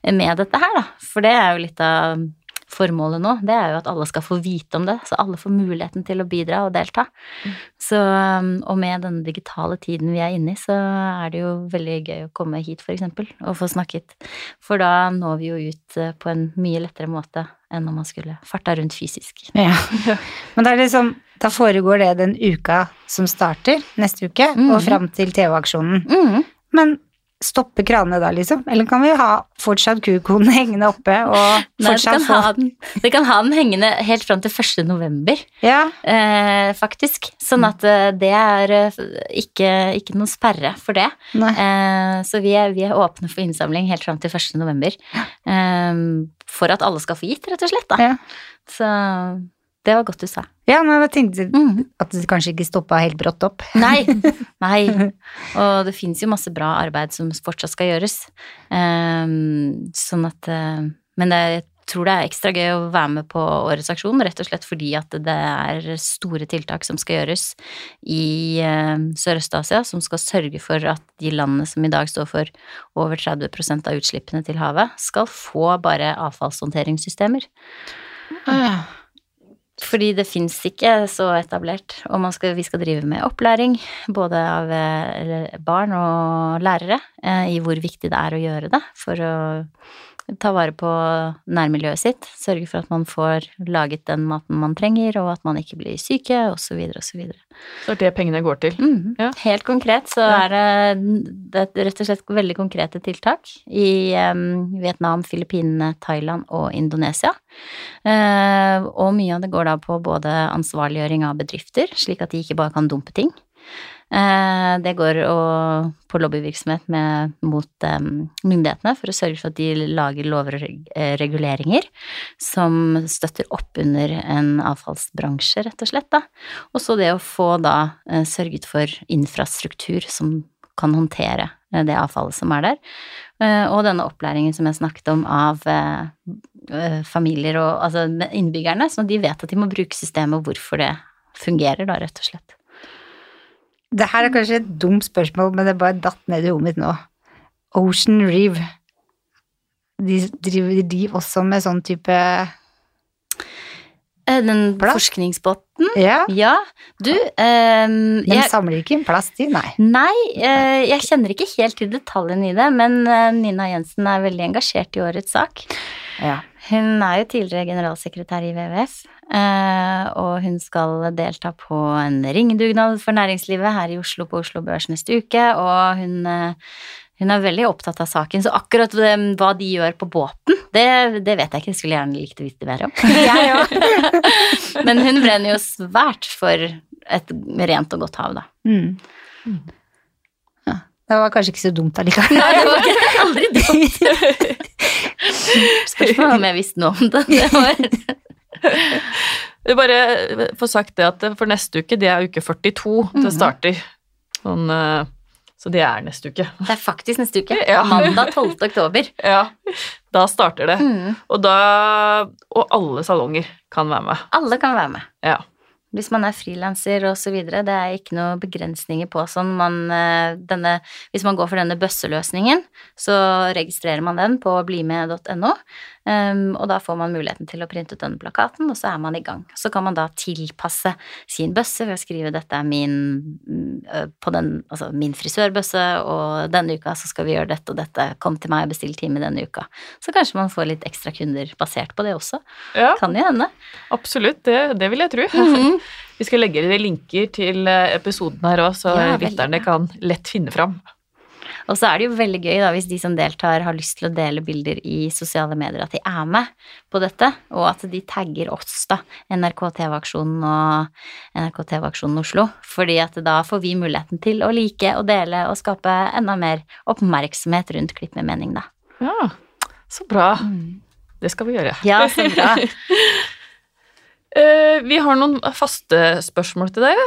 med 0.06 0.38
dette 0.38 0.62
her, 0.62 0.76
da. 0.78 0.84
For 1.10 1.26
det 1.26 1.34
er 1.34 1.50
jo 1.50 1.64
litt 1.66 1.82
av 1.84 2.22
formålet 2.70 3.22
nå. 3.22 3.36
Det 3.46 3.54
er 3.54 3.74
jo 3.74 3.80
at 3.80 3.88
alle 3.90 4.06
skal 4.08 4.24
få 4.24 4.38
vite 4.44 4.78
om 4.78 4.86
det, 4.88 4.96
så 5.08 5.18
alle 5.20 5.38
får 5.40 5.52
muligheten 5.54 6.04
til 6.06 6.22
å 6.22 6.28
bidra 6.30 6.64
og 6.66 6.74
delta. 6.76 7.06
Så, 7.80 7.98
og 7.98 8.78
med 8.80 9.04
denne 9.06 9.24
digitale 9.26 9.78
tiden 9.82 10.12
vi 10.14 10.22
er 10.22 10.36
inne 10.36 10.54
i, 10.54 10.60
så 10.60 10.76
er 10.76 11.32
det 11.32 11.42
jo 11.42 11.54
veldig 11.72 11.98
gøy 12.00 12.26
å 12.26 12.34
komme 12.36 12.62
hit, 12.64 12.84
for 12.84 12.94
eksempel, 12.94 13.28
og 13.42 13.58
få 13.58 13.70
snakket. 13.70 14.16
For 14.62 14.80
da 14.80 15.10
når 15.14 15.40
vi 15.40 15.50
jo 15.50 15.58
ut 15.70 15.98
eh, 16.00 16.14
på 16.14 16.30
en 16.32 16.46
mye 16.60 16.84
lettere 16.84 17.10
måte 17.10 17.46
enn 17.70 17.86
om 17.86 18.00
man 18.00 18.06
skulle 18.08 18.36
farta 18.46 18.74
rundt 18.78 18.96
fysisk. 18.96 19.46
Ja. 19.54 19.74
Men 20.56 20.66
da, 20.66 20.72
er 20.72 20.82
liksom, 20.82 21.12
da 21.42 21.52
foregår 21.54 22.02
det 22.02 22.14
den 22.22 22.34
uka 22.38 22.84
som 23.10 23.28
starter 23.30 23.82
neste 24.00 24.30
uke, 24.30 24.50
mm. 24.56 24.72
og 24.74 24.82
fram 24.86 25.06
til 25.14 25.32
TV-aksjonen. 25.34 26.02
Mm. 26.10 26.48
Men 26.76 26.98
stopper 27.40 27.86
kranene 27.88 28.18
da, 28.20 28.30
liksom? 28.36 28.62
Eller 28.68 28.86
kan 28.88 29.00
vi 29.00 29.12
ha 29.16 29.28
fortsatt 29.60 30.02
kukonen 30.04 30.52
hengende 30.58 30.90
oppe, 30.90 31.14
og 31.24 31.64
Nei, 31.80 31.94
vi 31.94 32.02
kan, 32.04 32.24
få 32.24 32.40
ha 32.44 32.52
den, 32.56 32.72
vi 33.00 33.12
kan 33.12 33.28
ha 33.28 33.38
den 33.44 33.54
hengende 33.56 33.90
helt 34.04 34.26
fram 34.28 34.42
til 34.44 34.52
1. 34.52 34.84
november, 34.88 35.40
Ja, 35.64 35.86
eh, 36.04 36.72
faktisk. 36.76 37.30
Sånn 37.40 37.64
at 37.68 37.84
eh, 37.86 38.10
det 38.20 38.32
er 38.36 38.74
eh, 38.76 39.00
ikke, 39.42 39.70
ikke 40.00 40.18
noen 40.18 40.30
sperre 40.30 40.74
for 40.80 40.96
det. 40.96 41.08
Eh, 41.36 42.18
så 42.28 42.42
vi 42.44 42.52
er, 42.60 42.74
vi 42.76 42.84
er 42.88 42.96
åpne 42.96 43.30
for 43.32 43.44
innsamling 43.44 43.88
helt 43.90 44.04
fram 44.04 44.20
til 44.20 44.32
1. 44.32 44.60
november. 44.60 44.96
Eh, 45.16 46.04
for 46.50 46.74
at 46.74 46.84
alle 46.84 47.00
skal 47.00 47.16
få 47.16 47.30
gitt, 47.30 47.48
rett 47.48 47.64
og 47.64 47.72
slett. 47.72 47.88
Da. 47.88 48.10
Ja. 48.10 48.14
Så 48.70 48.90
det 49.86 49.94
var 49.96 50.04
godt 50.04 50.20
du 50.20 50.28
sa. 50.28 50.44
Ja, 50.68 50.82
men 50.84 51.00
jeg 51.00 51.12
tenkte 51.14 51.46
Mm. 51.50 51.86
at 51.98 52.10
det 52.12 52.26
kanskje 52.28 52.52
ikke 52.52 52.68
stoppa 52.68 53.00
helt 53.00 53.16
brått 53.16 53.42
opp. 53.46 53.62
Nei, 53.74 54.04
nei. 54.60 54.82
Og 55.60 55.86
det 55.88 55.94
fins 55.96 56.20
jo 56.20 56.28
masse 56.28 56.52
bra 56.52 56.74
arbeid 56.82 57.12
som 57.16 57.30
fortsatt 57.32 57.72
skal 57.72 57.94
gjøres. 57.94 58.26
Um, 58.68 59.90
sånn 59.96 60.28
at 60.28 60.50
uh, 60.52 60.84
Men 61.20 61.32
det, 61.32 61.40
jeg 61.56 61.64
tror 61.90 62.06
det 62.06 62.12
er 62.14 62.28
ekstra 62.28 62.52
gøy 62.54 62.68
å 62.70 62.90
være 62.94 63.10
med 63.16 63.28
på 63.32 63.40
årets 63.40 63.90
aksjon, 63.90 64.20
rett 64.22 64.38
og 64.40 64.46
slett 64.46 64.66
fordi 64.68 64.92
at 64.98 65.10
det 65.10 65.34
er 65.34 65.88
store 66.00 66.46
tiltak 66.46 66.86
som 66.86 67.00
skal 67.00 67.18
gjøres 67.18 67.48
i 68.06 68.60
eh, 68.62 68.94
Sørøst-Asia, 69.18 69.82
som 69.88 70.02
skal 70.04 70.22
sørge 70.22 70.60
for 70.62 70.86
at 70.92 71.02
de 71.18 71.32
landene 71.34 71.66
som 71.66 71.84
i 71.84 71.90
dag 71.90 72.06
står 72.08 72.30
for 72.30 72.52
over 72.94 73.18
30% 73.18 73.90
av 73.90 73.98
utslippene 73.98 74.44
til 74.46 74.60
havet, 74.62 74.94
skal 75.02 75.26
få 75.26 75.74
bare 75.82 76.14
avfallshåndteringssystemer. 76.28 77.50
Fordi 79.80 80.10
det 80.16 80.26
fins 80.28 80.58
ikke 80.68 80.92
så 81.08 81.30
etablert, 81.38 81.96
og 82.10 82.26
skal, 82.36 82.52
vi 82.58 82.64
skal 82.66 82.82
drive 82.82 83.06
med 83.08 83.24
opplæring, 83.24 83.78
både 84.12 84.36
av 84.36 84.72
eh, 84.76 85.56
barn 85.64 85.94
og 85.96 86.64
lærere, 86.64 87.00
eh, 87.22 87.54
i 87.54 87.58
hvor 87.64 87.80
viktig 87.80 88.10
det 88.12 88.18
er 88.18 88.36
å 88.36 88.42
gjøre 88.44 88.70
det 88.74 88.82
for 88.98 89.24
å 89.24 89.34
ta 90.38 90.52
vare 90.54 90.72
på 90.76 90.88
nærmiljøet 91.50 91.98
sitt, 91.98 92.28
sørge 92.38 92.68
for 92.70 92.84
at 92.84 92.90
man 92.92 93.04
får 93.08 93.48
laget 93.66 94.04
den 94.06 94.26
maten 94.30 94.60
man 94.62 94.74
trenger, 94.78 95.16
og 95.22 95.32
at 95.32 95.44
man 95.44 95.58
ikke 95.60 95.78
blir 95.80 95.98
syke, 96.00 96.38
osv., 96.52 96.78
osv. 97.00 97.24
Så 97.86 97.94
er 97.94 98.00
det 98.00 98.12
pengene 98.16 98.42
går 98.44 98.60
til. 98.62 98.76
Mm. 98.78 99.16
Ja. 99.18 99.30
Helt 99.42 99.64
konkret 99.66 100.08
så 100.12 100.22
Ja. 100.22 100.46
er 100.46 100.94
det, 100.94 101.26
det 101.50 101.64
er 101.66 101.90
rett 101.90 102.00
og 102.00 102.06
slett 102.06 102.24
veldig 102.40 102.56
konkrete 102.56 103.00
tiltak 103.02 103.50
i 103.66 104.14
um, 104.30 104.80
Vietnam, 104.80 105.22
Filippinene, 105.26 105.94
Thailand 106.00 106.44
og 106.48 106.72
Indonesia. 106.72 107.34
Uh, 108.06 108.86
og 108.94 109.14
mye 109.18 109.34
av 109.36 109.42
det 109.44 109.50
går 109.52 109.64
da 109.68 109.76
på 109.82 109.98
både 110.02 110.30
ansvarliggjøring 110.54 111.24
av 111.26 111.38
bedrifter, 111.40 111.90
slik 111.94 112.22
at 112.22 112.30
de 112.32 112.44
ikke 112.44 112.56
bare 112.60 112.72
kan 112.76 112.88
dumpe 112.88 113.12
ting. 113.16 113.32
Eh, 114.10 114.74
det 114.82 114.96
går 114.98 115.20
på 116.10 116.18
lobbyvirksomhet 116.18 116.88
med, 116.90 117.36
mot 117.46 117.86
em, 117.86 118.26
myndighetene 118.42 118.94
for 118.98 119.12
å 119.12 119.14
sørge 119.14 119.38
for 119.38 119.52
at 119.52 119.58
de 119.60 119.86
lager 119.94 120.26
lover 120.26 120.58
og 120.58 120.90
eh, 120.96 121.14
reguleringer 121.20 121.86
som 122.42 122.98
støtter 123.10 123.46
opp 123.54 123.78
under 123.80 124.16
en 124.20 124.56
avfallsbransje, 124.72 125.64
rett 125.68 125.86
og 125.86 125.92
slett. 125.92 126.10
da. 126.10 126.24
Og 126.74 126.82
så 126.82 126.98
det 126.98 127.12
å 127.14 127.22
få 127.22 127.54
da 127.62 127.76
eh, 128.10 128.26
sørget 128.26 128.66
for 128.68 129.00
infrastruktur 129.08 130.06
som 130.10 130.40
kan 130.80 130.94
håndtere 130.96 131.50
eh, 131.74 131.84
det 131.86 131.98
avfallet 131.98 132.36
som 132.36 132.54
er 132.56 132.66
der. 132.66 132.80
Eh, 133.40 133.66
og 133.70 133.84
denne 133.86 134.06
opplæringen 134.08 134.56
som 134.56 134.68
jeg 134.68 134.80
snakket 134.80 135.12
om 135.14 135.26
av 135.30 135.62
eh, 135.70 136.08
eh, 136.70 137.00
familier 137.06 137.60
og 137.62 137.84
altså 137.86 138.08
innbyggerne, 138.28 138.90
så 138.90 139.06
de 139.06 139.20
vet 139.22 139.46
at 139.46 139.50
de 139.50 139.60
må 139.60 139.70
bruke 139.70 139.96
systemet 139.96 140.40
og 140.40 140.50
hvorfor 140.50 140.82
det 140.82 140.94
fungerer, 141.40 141.86
da, 141.88 142.00
rett 142.02 142.18
og 142.20 142.32
slett. 142.32 142.59
Det 143.90 144.06
her 144.12 144.26
er 144.26 144.34
kanskje 144.34 144.60
et 144.60 144.68
dumt 144.82 145.04
spørsmål, 145.06 145.54
men 145.56 145.66
det 145.66 145.78
bare 145.78 145.98
datt 145.98 146.20
ned 146.30 146.46
i 146.46 146.52
hodet 146.52 146.68
mitt 146.68 146.78
nå. 146.78 146.92
Ocean 147.78 148.22
Reeve. 148.26 148.62
De 150.00 150.22
driver 150.42 150.82
de 150.88 151.02
også 151.10 151.42
med 151.44 151.64
sånn 151.64 151.82
type 151.84 152.16
Eh, 154.30 154.42
Den 154.44 154.78
Plast? 154.78 154.94
forskningsbåten. 154.94 155.88
Ja, 155.96 156.24
Ja, 156.28 156.54
du 157.02 157.10
jeg... 157.10 157.34
Den 157.36 158.24
jeg, 158.28 158.50
samler 158.50 158.78
ikke 158.78 158.94
inn 158.98 159.04
plast 159.04 159.34
de, 159.40 159.48
nei. 159.50 159.72
Nei, 159.80 160.14
eh, 160.36 160.86
jeg 160.90 161.02
kjenner 161.08 161.34
ikke 161.34 161.48
helt 161.56 161.78
til 161.80 161.90
detaljene 161.90 162.50
i 162.52 162.54
det, 162.56 162.68
men 162.76 163.00
eh, 163.08 163.30
Nina 163.34 163.70
Jensen 163.72 164.06
er 164.06 164.22
veldig 164.22 164.46
engasjert 164.50 164.98
i 164.98 165.02
årets 165.02 165.34
sak. 165.34 165.64
Ja. 166.20 166.40
Hun 166.70 167.02
er 167.02 167.20
jo 167.20 167.28
tidligere 167.32 167.66
generalsekretær 167.66 168.44
i 168.46 168.52
WWF, 168.54 168.96
eh, 169.34 170.04
og 170.20 170.44
hun 170.44 170.58
skal 170.62 171.08
delta 171.18 171.50
på 171.58 171.78
en 171.98 172.20
ringedugnad 172.22 173.00
for 173.02 173.16
næringslivet 173.16 173.74
her 173.74 173.94
i 173.94 173.98
Oslo 173.98 174.26
på 174.30 174.42
Oslo 174.44 174.62
Børs 174.66 174.86
neste 174.90 175.18
uke, 175.18 175.48
og 175.58 175.98
hun, 175.98 176.20
eh, 176.30 176.76
hun 177.18 177.34
er 177.34 177.42
veldig 177.42 177.66
opptatt 177.66 178.02
av 178.04 178.10
saken, 178.10 178.44
så 178.46 178.54
akkurat 178.54 178.94
eh, 178.94 179.26
hva 179.40 179.50
de 179.58 179.72
gjør 179.74 179.98
på 179.98 180.10
båten, 180.14 180.62
det, 180.70 180.86
det 181.26 181.36
vet 181.40 181.50
jeg 181.50 181.64
ikke, 181.64 181.72
Jeg 181.72 181.80
skulle 181.80 181.98
gjerne 181.98 182.22
likt 182.22 182.40
å 182.40 182.46
vite 182.46 182.70
mer 182.70 182.86
om. 182.86 182.94
Jeg 183.30 183.50
òg. 183.56 183.74
Men 184.86 185.02
hun 185.02 185.20
brenner 185.24 185.56
jo 185.56 185.58
svært 185.64 186.30
for 186.30 186.70
et 187.10 187.36
rent 187.72 187.98
og 187.98 188.06
godt 188.06 188.22
hav, 188.22 188.38
da. 188.38 188.46
Mm. 188.68 188.94
Det 191.10 191.16
var 191.18 191.30
kanskje 191.34 191.50
ikke 191.50 191.62
så 191.64 191.72
dumt 191.74 191.96
allikevel. 191.98 192.38
Nei, 192.38 192.50
det 192.54 192.66
var 192.70 192.84
ikke 192.86 193.22
aldri 193.24 193.46
dumt. 193.56 193.94
Spørsmålet 195.90 196.34
om 196.36 196.44
jeg 196.46 196.56
visste 196.56 196.82
noe 196.82 196.92
om 196.94 197.10
det. 197.10 197.22
det 197.28 197.48
var, 197.54 197.74
Vi 199.70 199.74
bare 199.76 199.96
får 200.58 200.70
sagt 200.72 200.94
det 201.00 201.06
at 201.08 201.24
for 201.38 201.50
neste 201.50 201.82
uke, 201.82 201.98
det 202.00 202.08
er 202.10 202.28
uke 202.28 202.40
42 202.44 202.94
det 203.12 203.24
Mhm. 203.26 203.32
starter. 203.34 203.80
Sånn, 204.40 204.70
eh, 204.72 205.04
så 205.60 205.68
det 205.74 205.82
er 205.84 206.00
neste 206.06 206.30
uke. 206.32 206.46
det 206.46 206.70
er 206.72 206.80
faktisk 206.80 207.18
neste 207.20 207.42
uke. 207.42 207.58
Ja. 207.68 207.82
Mandag 207.84 208.30
12. 208.32 208.54
oktober. 208.70 209.10
Ja, 209.20 209.42
da 210.14 210.26
starter 210.30 210.66
det. 210.70 210.78
Mm. 210.80 211.16
Og 211.28 211.42
da 211.42 211.56
Og 212.56 212.66
alle 212.70 213.02
salonger 213.04 213.44
kan 213.70 213.88
være 213.90 214.02
med. 214.06 214.16
Alle 214.32 214.58
kan 214.58 214.74
være 214.78 214.88
med. 214.94 215.02
Ja. 215.22 215.36
Hvis 215.96 216.10
man 216.14 216.22
er 216.26 216.36
frilanser 216.36 217.04
og 217.08 217.16
så 217.18 217.32
videre, 217.34 217.64
det 217.66 217.74
er 217.74 217.96
ikke 217.96 218.14
noen 218.14 218.42
begrensninger 218.42 219.08
på 219.10 219.24
sånn. 219.30 219.50
Man, 219.58 219.78
eh, 219.90 220.36
denne, 220.38 220.76
hvis 221.10 221.24
man 221.26 221.38
går 221.38 221.50
for 221.50 221.58
denne 221.58 221.78
bøsseløsningen, 221.80 222.62
så 222.94 223.16
registrerer 223.58 224.04
man 224.06 224.20
den 224.20 224.38
på 224.42 224.54
blimed.no, 224.68 225.54
um, 226.08 226.56
og 226.56 226.68
da 226.70 226.78
får 226.80 226.96
man 226.96 227.12
muligheten 227.12 227.46
til 227.50 227.62
å 227.62 227.68
printe 227.70 227.94
ut 227.96 228.00
denne 228.02 228.18
plakaten, 228.20 228.70
og 228.70 228.76
så 228.78 228.88
er 228.94 228.98
man 229.02 229.16
i 229.16 229.22
gang. 229.24 229.44
Så 229.58 229.70
kan 229.72 229.84
man 229.84 229.94
da 229.94 230.08
tilpasse 230.16 230.94
sin 231.28 231.52
bøsse 231.54 231.86
ved 231.86 231.94
å 231.98 232.00
skrive 232.00 232.32
'dette 232.32 232.52
er 232.56 232.64
min, 232.64 233.38
mm, 233.46 234.12
på 234.20 234.32
den, 234.32 234.62
altså 234.70 234.92
min 234.92 235.12
frisørbøsse', 235.14 236.04
og 236.04 236.50
denne 236.52 236.78
uka 236.78 236.94
så 236.94 237.08
skal 237.08 237.24
vi 237.26 237.34
gjøre 237.36 237.48
dette 237.54 237.70
og 237.70 237.76
dette, 237.76 238.08
kom 238.18 238.36
til 238.38 238.50
meg 238.50 238.64
og 238.64 238.74
bestill 238.74 238.94
time 238.94 239.20
denne 239.20 239.42
uka. 239.46 239.66
Så 240.00 240.12
kanskje 240.12 240.34
man 240.40 240.48
får 240.52 240.66
litt 240.66 240.84
ekstra 240.88 241.12
kunder 241.12 241.52
basert 241.58 241.94
på 241.96 242.02
det 242.06 242.14
også. 242.14 242.40
Ja, 242.74 242.94
Kan 243.00 243.14
jo 243.14 243.24
hende. 243.24 243.48
absolutt. 243.90 244.42
Det, 244.44 244.78
det 244.78 244.90
vil 244.90 244.98
jeg 245.06 245.10
tro. 245.10 245.26
Mhm. 245.40 245.80
Vi 246.20 246.24
skal 246.28 246.40
legge 246.40 246.60
linker 246.78 247.30
til 247.32 247.66
eh, 247.66 247.94
episoden 247.96 248.44
her 248.44 248.58
òg, 248.58 248.74
så 248.76 248.92
Ja, 248.94 249.16
lytterne 249.16 249.62
kan 249.64 249.88
lett 250.04 250.28
finne 250.28 250.52
fram. 250.52 250.80
Og 251.70 251.78
så 251.78 251.86
er 251.86 252.00
det 252.00 252.08
jo 252.08 252.16
veldig 252.18 252.40
gøy 252.42 252.56
da, 252.58 252.72
hvis 252.74 252.88
de 252.90 252.98
som 252.98 253.14
deltar 253.14 253.62
har 253.62 253.76
lyst 253.76 254.00
til 254.00 254.08
å 254.08 254.12
dele 254.14 254.42
bilder 254.42 254.80
i 254.82 255.04
sosiale 255.14 255.54
medier, 255.58 255.84
at 255.84 255.94
de 255.94 256.00
er 256.02 256.26
med 256.26 256.50
på 256.90 257.00
dette, 257.02 257.28
og 257.54 257.68
at 257.70 257.84
de 257.92 258.02
tagger 258.10 258.50
oss, 258.50 258.82
da, 258.90 258.98
NRK 259.30 259.62
TV-aksjonen 259.78 260.42
og 260.50 261.04
NRK 261.38 261.62
TV-aksjonen 261.74 262.22
Oslo. 262.24 262.48
Fordi 262.66 262.98
at 263.02 263.20
da 263.22 263.38
får 263.46 263.62
vi 263.62 263.76
muligheten 263.78 264.22
til 264.22 264.42
å 264.42 264.50
like 264.54 264.96
og 264.98 265.06
dele 265.10 265.46
og 265.50 265.58
skape 265.60 265.94
enda 266.18 266.36
mer 266.40 266.64
oppmerksomhet 266.90 267.70
rundt 267.76 267.94
Klipp 268.00 268.16
med 268.18 268.26
mening, 268.26 268.54
da. 268.56 268.66
Ja, 269.02 269.30
så 269.90 270.06
bra. 270.08 270.32
Det 271.20 271.30
skal 271.32 271.50
vi 271.50 271.58
gjøre. 271.58 271.74
Ja, 271.86 272.06
så 272.10 272.26
bra. 272.34 272.54
Eh, 274.30 274.76
vi 274.86 274.94
har 275.02 275.16
noen 275.18 275.40
faste 275.58 276.20
spørsmål 276.22 276.68
til 276.70 276.84
deg, 276.86 277.00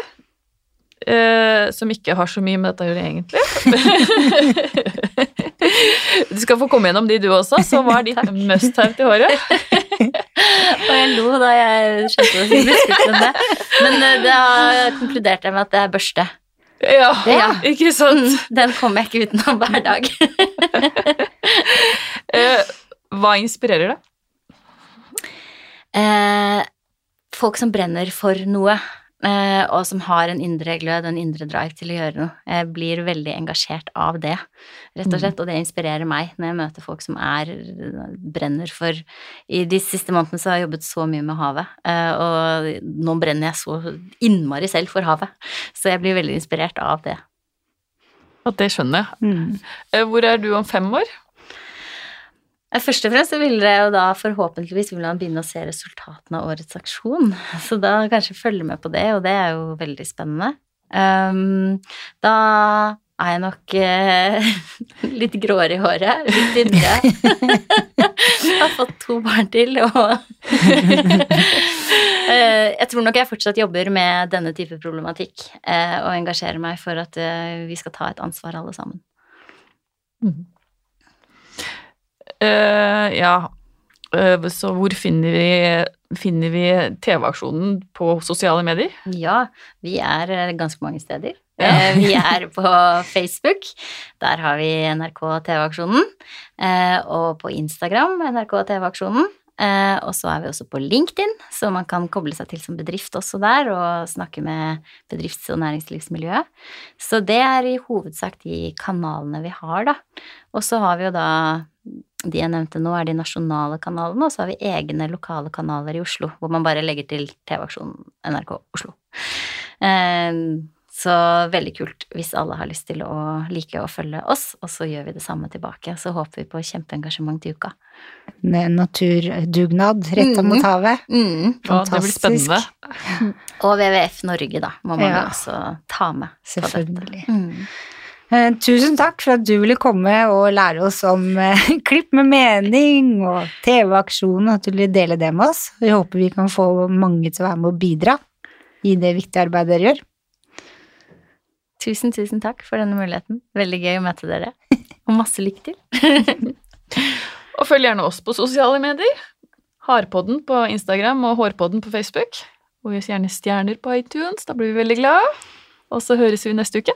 eh, 1.08 1.72
som 1.76 1.90
ikke 1.94 2.16
har 2.18 2.30
så 2.32 2.42
mye 2.44 2.58
med 2.62 2.74
dette 2.74 2.84
å 2.84 2.90
gjøre, 2.90 3.04
egentlig. 3.04 3.42
du 6.34 6.40
skal 6.42 6.60
få 6.62 6.68
komme 6.72 6.90
gjennom 6.92 7.08
de, 7.10 7.18
du 7.24 7.30
også. 7.34 7.60
Så 7.66 7.82
hva 7.86 8.00
er 8.02 8.08
ditt 8.12 8.22
must-have 8.52 8.94
til 8.98 9.10
håret? 9.10 9.34
Og 10.88 10.94
jeg 10.94 11.10
lo 11.18 11.28
da 11.42 11.52
jeg 11.56 12.10
skjønte 12.14 12.38
det 12.52 12.74
det. 13.20 13.34
Men 13.84 14.00
eh, 14.00 14.18
da 14.26 14.38
konkluderte 15.00 15.50
jeg 15.50 15.56
med 15.56 15.64
at 15.68 15.74
det 15.76 15.82
er 15.84 15.94
børste. 15.94 16.26
Ja, 16.84 17.12
Ja. 17.32 17.46
ikke 17.64 17.94
sant? 17.96 18.26
Mm, 18.28 18.40
Den 18.60 18.74
kommer 18.76 19.06
jeg 19.06 19.08
ikke 19.08 19.22
utenom 19.30 19.62
hver 19.62 19.80
dag. 19.86 20.04
Eh, 22.34 22.60
hva 23.14 23.36
inspirerer 23.40 23.94
deg? 23.94 24.00
Eh, 25.94 26.62
folk 27.38 27.60
som 27.62 27.72
brenner 27.72 28.10
for 28.12 28.34
noe, 28.50 28.76
og 29.24 29.86
som 29.88 30.02
har 30.04 30.28
en 30.28 30.42
indre 30.44 30.76
glød, 30.82 31.06
en 31.08 31.20
indre 31.20 31.46
drive 31.48 31.78
til 31.80 31.94
å 31.94 31.96
gjøre 31.96 32.18
noe. 32.18 32.32
Jeg 32.50 32.68
blir 32.76 33.02
veldig 33.08 33.34
engasjert 33.38 33.92
av 33.96 34.20
det, 34.24 34.36
rett 35.00 35.16
og 35.16 35.22
slett, 35.22 35.40
og 35.40 35.48
det 35.48 35.56
inspirerer 35.62 36.08
meg 36.10 36.34
når 36.36 36.50
jeg 36.50 36.60
møter 36.60 36.86
folk 36.86 37.04
som 37.06 37.16
er 37.16 37.52
brenner 38.20 38.72
for 38.74 38.98
I 39.48 39.64
de 39.70 39.80
siste 39.84 40.12
månedene 40.16 40.42
så 40.42 40.52
har 40.52 40.60
jeg 40.60 40.68
jobbet 40.68 40.88
så 40.88 41.08
mye 41.10 41.26
med 41.26 41.40
havet, 41.40 41.76
eh, 41.88 42.12
og 42.20 42.90
nå 43.08 43.18
brenner 43.22 43.52
jeg 43.52 43.62
så 43.62 43.80
innmari 44.24 44.70
selv 44.72 44.92
for 44.92 45.08
havet, 45.08 45.32
så 45.78 45.94
jeg 45.94 46.04
blir 46.04 46.18
veldig 46.20 46.38
inspirert 46.40 46.80
av 46.84 47.04
det. 47.08 47.18
At 48.44 48.60
det 48.60 48.74
skjønner 48.74 49.06
jeg. 49.06 49.20
Mm. 49.24 49.60
Eh, 49.94 50.06
hvor 50.10 50.26
er 50.28 50.42
du 50.42 50.52
om 50.58 50.68
fem 50.68 50.90
år? 50.92 51.08
Først 52.82 53.06
og 53.06 53.14
fremst 53.14 53.36
vil 53.38 53.60
jeg 53.62 53.84
jo 53.84 53.92
da 53.94 54.08
forhåpentligvis 54.18 54.94
vil 54.94 55.04
man 55.04 55.20
begynne 55.22 55.44
å 55.44 55.46
se 55.48 55.62
resultatene 55.68 56.40
av 56.40 56.50
årets 56.50 56.78
aksjon, 56.80 57.34
så 57.68 57.78
da 57.82 57.96
kanskje 58.12 58.38
følge 58.40 58.66
med 58.68 58.82
på 58.84 58.92
det, 58.94 59.06
og 59.18 59.24
det 59.26 59.36
er 59.38 59.56
jo 59.58 59.74
veldig 59.80 60.08
spennende. 60.10 60.56
Um, 60.94 61.80
da 62.22 62.34
er 63.24 63.36
jeg 63.36 63.42
nok 63.44 63.76
eh, 63.78 64.50
litt 65.22 65.38
gråere 65.42 65.78
i 65.78 65.82
håret, 65.82 66.30
litt 66.30 66.60
yngre. 66.66 66.94
har 68.64 68.74
fått 68.78 68.98
to 69.02 69.20
barn 69.26 69.50
til, 69.54 69.78
og 69.84 70.18
Eh, 72.24 72.74
Jeg 72.80 72.88
tror 72.92 73.04
nok 73.06 73.18
jeg 73.20 73.30
fortsatt 73.30 73.60
jobber 73.60 73.90
med 73.94 74.32
denne 74.32 74.54
type 74.56 74.78
problematikk, 74.82 75.46
eh, 75.60 75.98
og 76.04 76.14
engasjerer 76.16 76.62
meg 76.62 76.80
for 76.82 76.98
at 77.00 77.18
eh, 77.20 77.66
vi 77.68 77.76
skal 77.80 77.94
ta 77.96 78.10
et 78.12 78.22
ansvar 78.24 78.56
alle 78.60 78.74
sammen. 78.76 79.02
Eh, 80.24 80.38
ja, 83.18 83.36
Eh, 84.14 84.38
så 84.54 84.70
hvor 84.78 84.94
finner 84.94 85.34
vi, 85.34 86.18
finner 86.22 86.52
vi 86.54 86.64
TV-aksjonen 87.02 87.80
på 87.98 88.20
sosiale 88.22 88.62
medier? 88.62 88.92
Ja, 89.10 89.48
vi 89.82 89.96
er 89.98 90.30
eh, 90.30 90.52
ganske 90.54 90.86
mange 90.86 91.00
steder. 91.02 91.34
Ja. 91.58 91.72
Eh, 91.90 91.98
Vi 91.98 92.12
er 92.14 92.46
på 92.54 92.62
Facebook, 93.10 93.66
der 94.22 94.38
har 94.38 94.60
vi 94.62 94.68
NRK 94.94 95.24
TV-aksjonen. 95.48 96.06
eh, 96.62 97.00
Og 97.10 97.40
på 97.42 97.50
Instagram, 97.58 98.20
NRK 98.36 98.54
TV-aksjonen. 98.70 99.26
Eh, 99.58 99.98
Og 100.06 100.14
så 100.14 100.30
er 100.30 100.42
vi 100.46 100.52
også 100.54 100.70
på 100.70 100.78
LinkedIn, 100.86 101.34
så 101.50 101.74
man 101.74 101.86
kan 101.90 102.06
koble 102.08 102.38
seg 102.38 102.50
til 102.54 102.62
som 102.62 102.78
bedrift 102.78 103.18
også 103.18 103.42
der, 103.42 103.74
og 103.74 104.08
snakke 104.14 104.46
med 104.46 104.86
bedrifts- 105.10 105.50
og 105.50 105.58
næringslivsmiljøet. 105.66 106.46
Så 107.02 107.26
det 107.26 107.42
er 107.42 107.66
i 107.66 107.78
hovedsak 107.90 108.38
de 108.46 108.76
kanalene 108.78 109.42
vi 109.42 109.50
har, 109.50 109.86
da. 109.86 109.96
Og 110.54 110.62
så 110.62 110.78
har 110.86 110.98
vi 111.02 111.06
jo 111.10 111.12
da 111.18 111.66
de 112.24 112.40
jeg 112.40 112.50
nevnte 112.52 112.80
nå, 112.80 112.94
er 112.96 113.06
de 113.10 113.14
nasjonale 113.20 113.80
kanalene, 113.84 114.26
og 114.26 114.32
så 114.32 114.44
har 114.44 114.54
vi 114.54 114.60
egne 114.70 115.10
lokale 115.12 115.52
kanaler 115.54 115.98
i 116.00 116.04
Oslo, 116.04 116.32
hvor 116.40 116.50
man 116.54 116.64
bare 116.64 116.84
legger 116.86 117.08
til 117.10 117.28
TV-aksjonen 117.50 118.06
NRK 118.32 118.56
Oslo. 118.78 118.94
Eh, 119.84 120.32
Så 120.94 121.10
veldig 121.50 121.72
kult 121.76 122.04
hvis 122.14 122.36
alle 122.38 122.54
har 122.56 122.68
lyst 122.70 122.86
til 122.86 123.02
å 123.02 123.16
like 123.50 123.82
å 123.82 123.88
følge 123.90 124.22
oss, 124.30 124.56
og 124.62 124.70
så 124.70 124.86
gjør 124.86 125.08
vi 125.08 125.16
det 125.16 125.24
samme 125.26 125.50
tilbake. 125.50 125.96
Så 125.98 126.14
håper 126.14 126.44
vi 126.44 126.46
på 126.52 126.62
kjempeengasjement 126.62 127.42
til 127.42 127.58
uka. 127.58 127.72
Med 128.46 128.76
Naturdugnad 128.78 130.06
retta 130.14 130.44
mm. 130.46 130.52
mot 130.52 130.62
havet. 130.64 131.02
Mm. 131.10 131.56
Ja, 131.66 131.80
det 131.90 132.00
blir 132.06 132.14
spennende. 132.14 132.62
Og 133.66 133.74
WWF 133.82 134.22
Norge, 134.30 134.62
da, 134.62 134.72
må 134.86 135.00
man 135.02 135.10
Ja. 135.10 135.26
også 135.32 135.58
ta 135.90 136.12
med. 136.14 136.30
på 136.30 136.62
dette. 136.62 136.72
Selvfølgelig. 136.78 137.26
Mm. 137.28 137.68
Eh, 138.34 138.50
Tusen 138.58 138.96
takk 138.98 139.22
for 139.22 139.36
at 139.36 139.44
du 139.46 139.54
ville 139.62 139.76
komme 139.78 140.14
og 140.32 140.48
lære 140.56 140.82
oss 140.88 141.04
om 141.06 141.36
eh, 141.38 141.68
klipp 141.90 142.16
med 142.18 142.32
mening 142.32 143.20
og 143.28 143.52
TV-aksjonen, 143.66 144.56
at 144.56 144.66
du 144.66 144.72
ville 144.72 144.90
dele 144.94 145.20
det 145.22 145.30
med 145.36 145.52
oss. 145.52 145.68
Vi 145.82 145.92
håper 145.94 146.24
vi 146.24 146.32
kan 146.34 146.50
få 146.50 146.88
mange 146.90 147.30
til 147.30 147.44
å 147.44 147.52
være 147.52 147.62
med 147.62 147.70
og 147.70 147.78
bidra 147.84 148.18
i 148.84 148.96
det 149.00 149.14
viktige 149.20 149.46
arbeidet 149.46 149.76
dere 149.76 149.92
gjør. 149.92 150.02
Tusen, 151.84 152.16
tusen 152.16 152.42
takk 152.42 152.64
for 152.66 152.80
denne 152.82 152.98
muligheten. 152.98 153.44
Veldig 153.60 153.82
gøy 153.84 154.00
å 154.00 154.06
møte 154.08 154.30
dere. 154.30 154.54
Og 155.04 155.18
masse 155.18 155.44
lykke 155.44 155.68
til. 155.68 156.54
Og 157.60 157.68
følg 157.68 157.90
gjerne 157.90 158.08
oss 158.08 158.22
på 158.24 158.34
sosiale 158.34 158.80
medier. 158.82 159.24
Harpodden 159.84 160.40
på 160.48 160.64
Instagram 160.72 161.26
og 161.28 161.42
Hårpodden 161.42 161.84
på 161.84 161.92
Facebook. 161.92 162.40
Og 162.88 162.96
gi 162.96 163.04
oss 163.04 163.12
gjerne 163.12 163.32
stjerner 163.32 163.84
på 163.84 164.00
iTunes, 164.00 164.48
da 164.48 164.56
blir 164.56 164.72
vi 164.72 164.80
veldig 164.80 165.02
glade. 165.04 165.34
Og 165.92 166.02
så 166.02 166.16
høres 166.18 166.48
vi 166.48 166.56
neste 166.56 166.80
uke. 166.80 166.96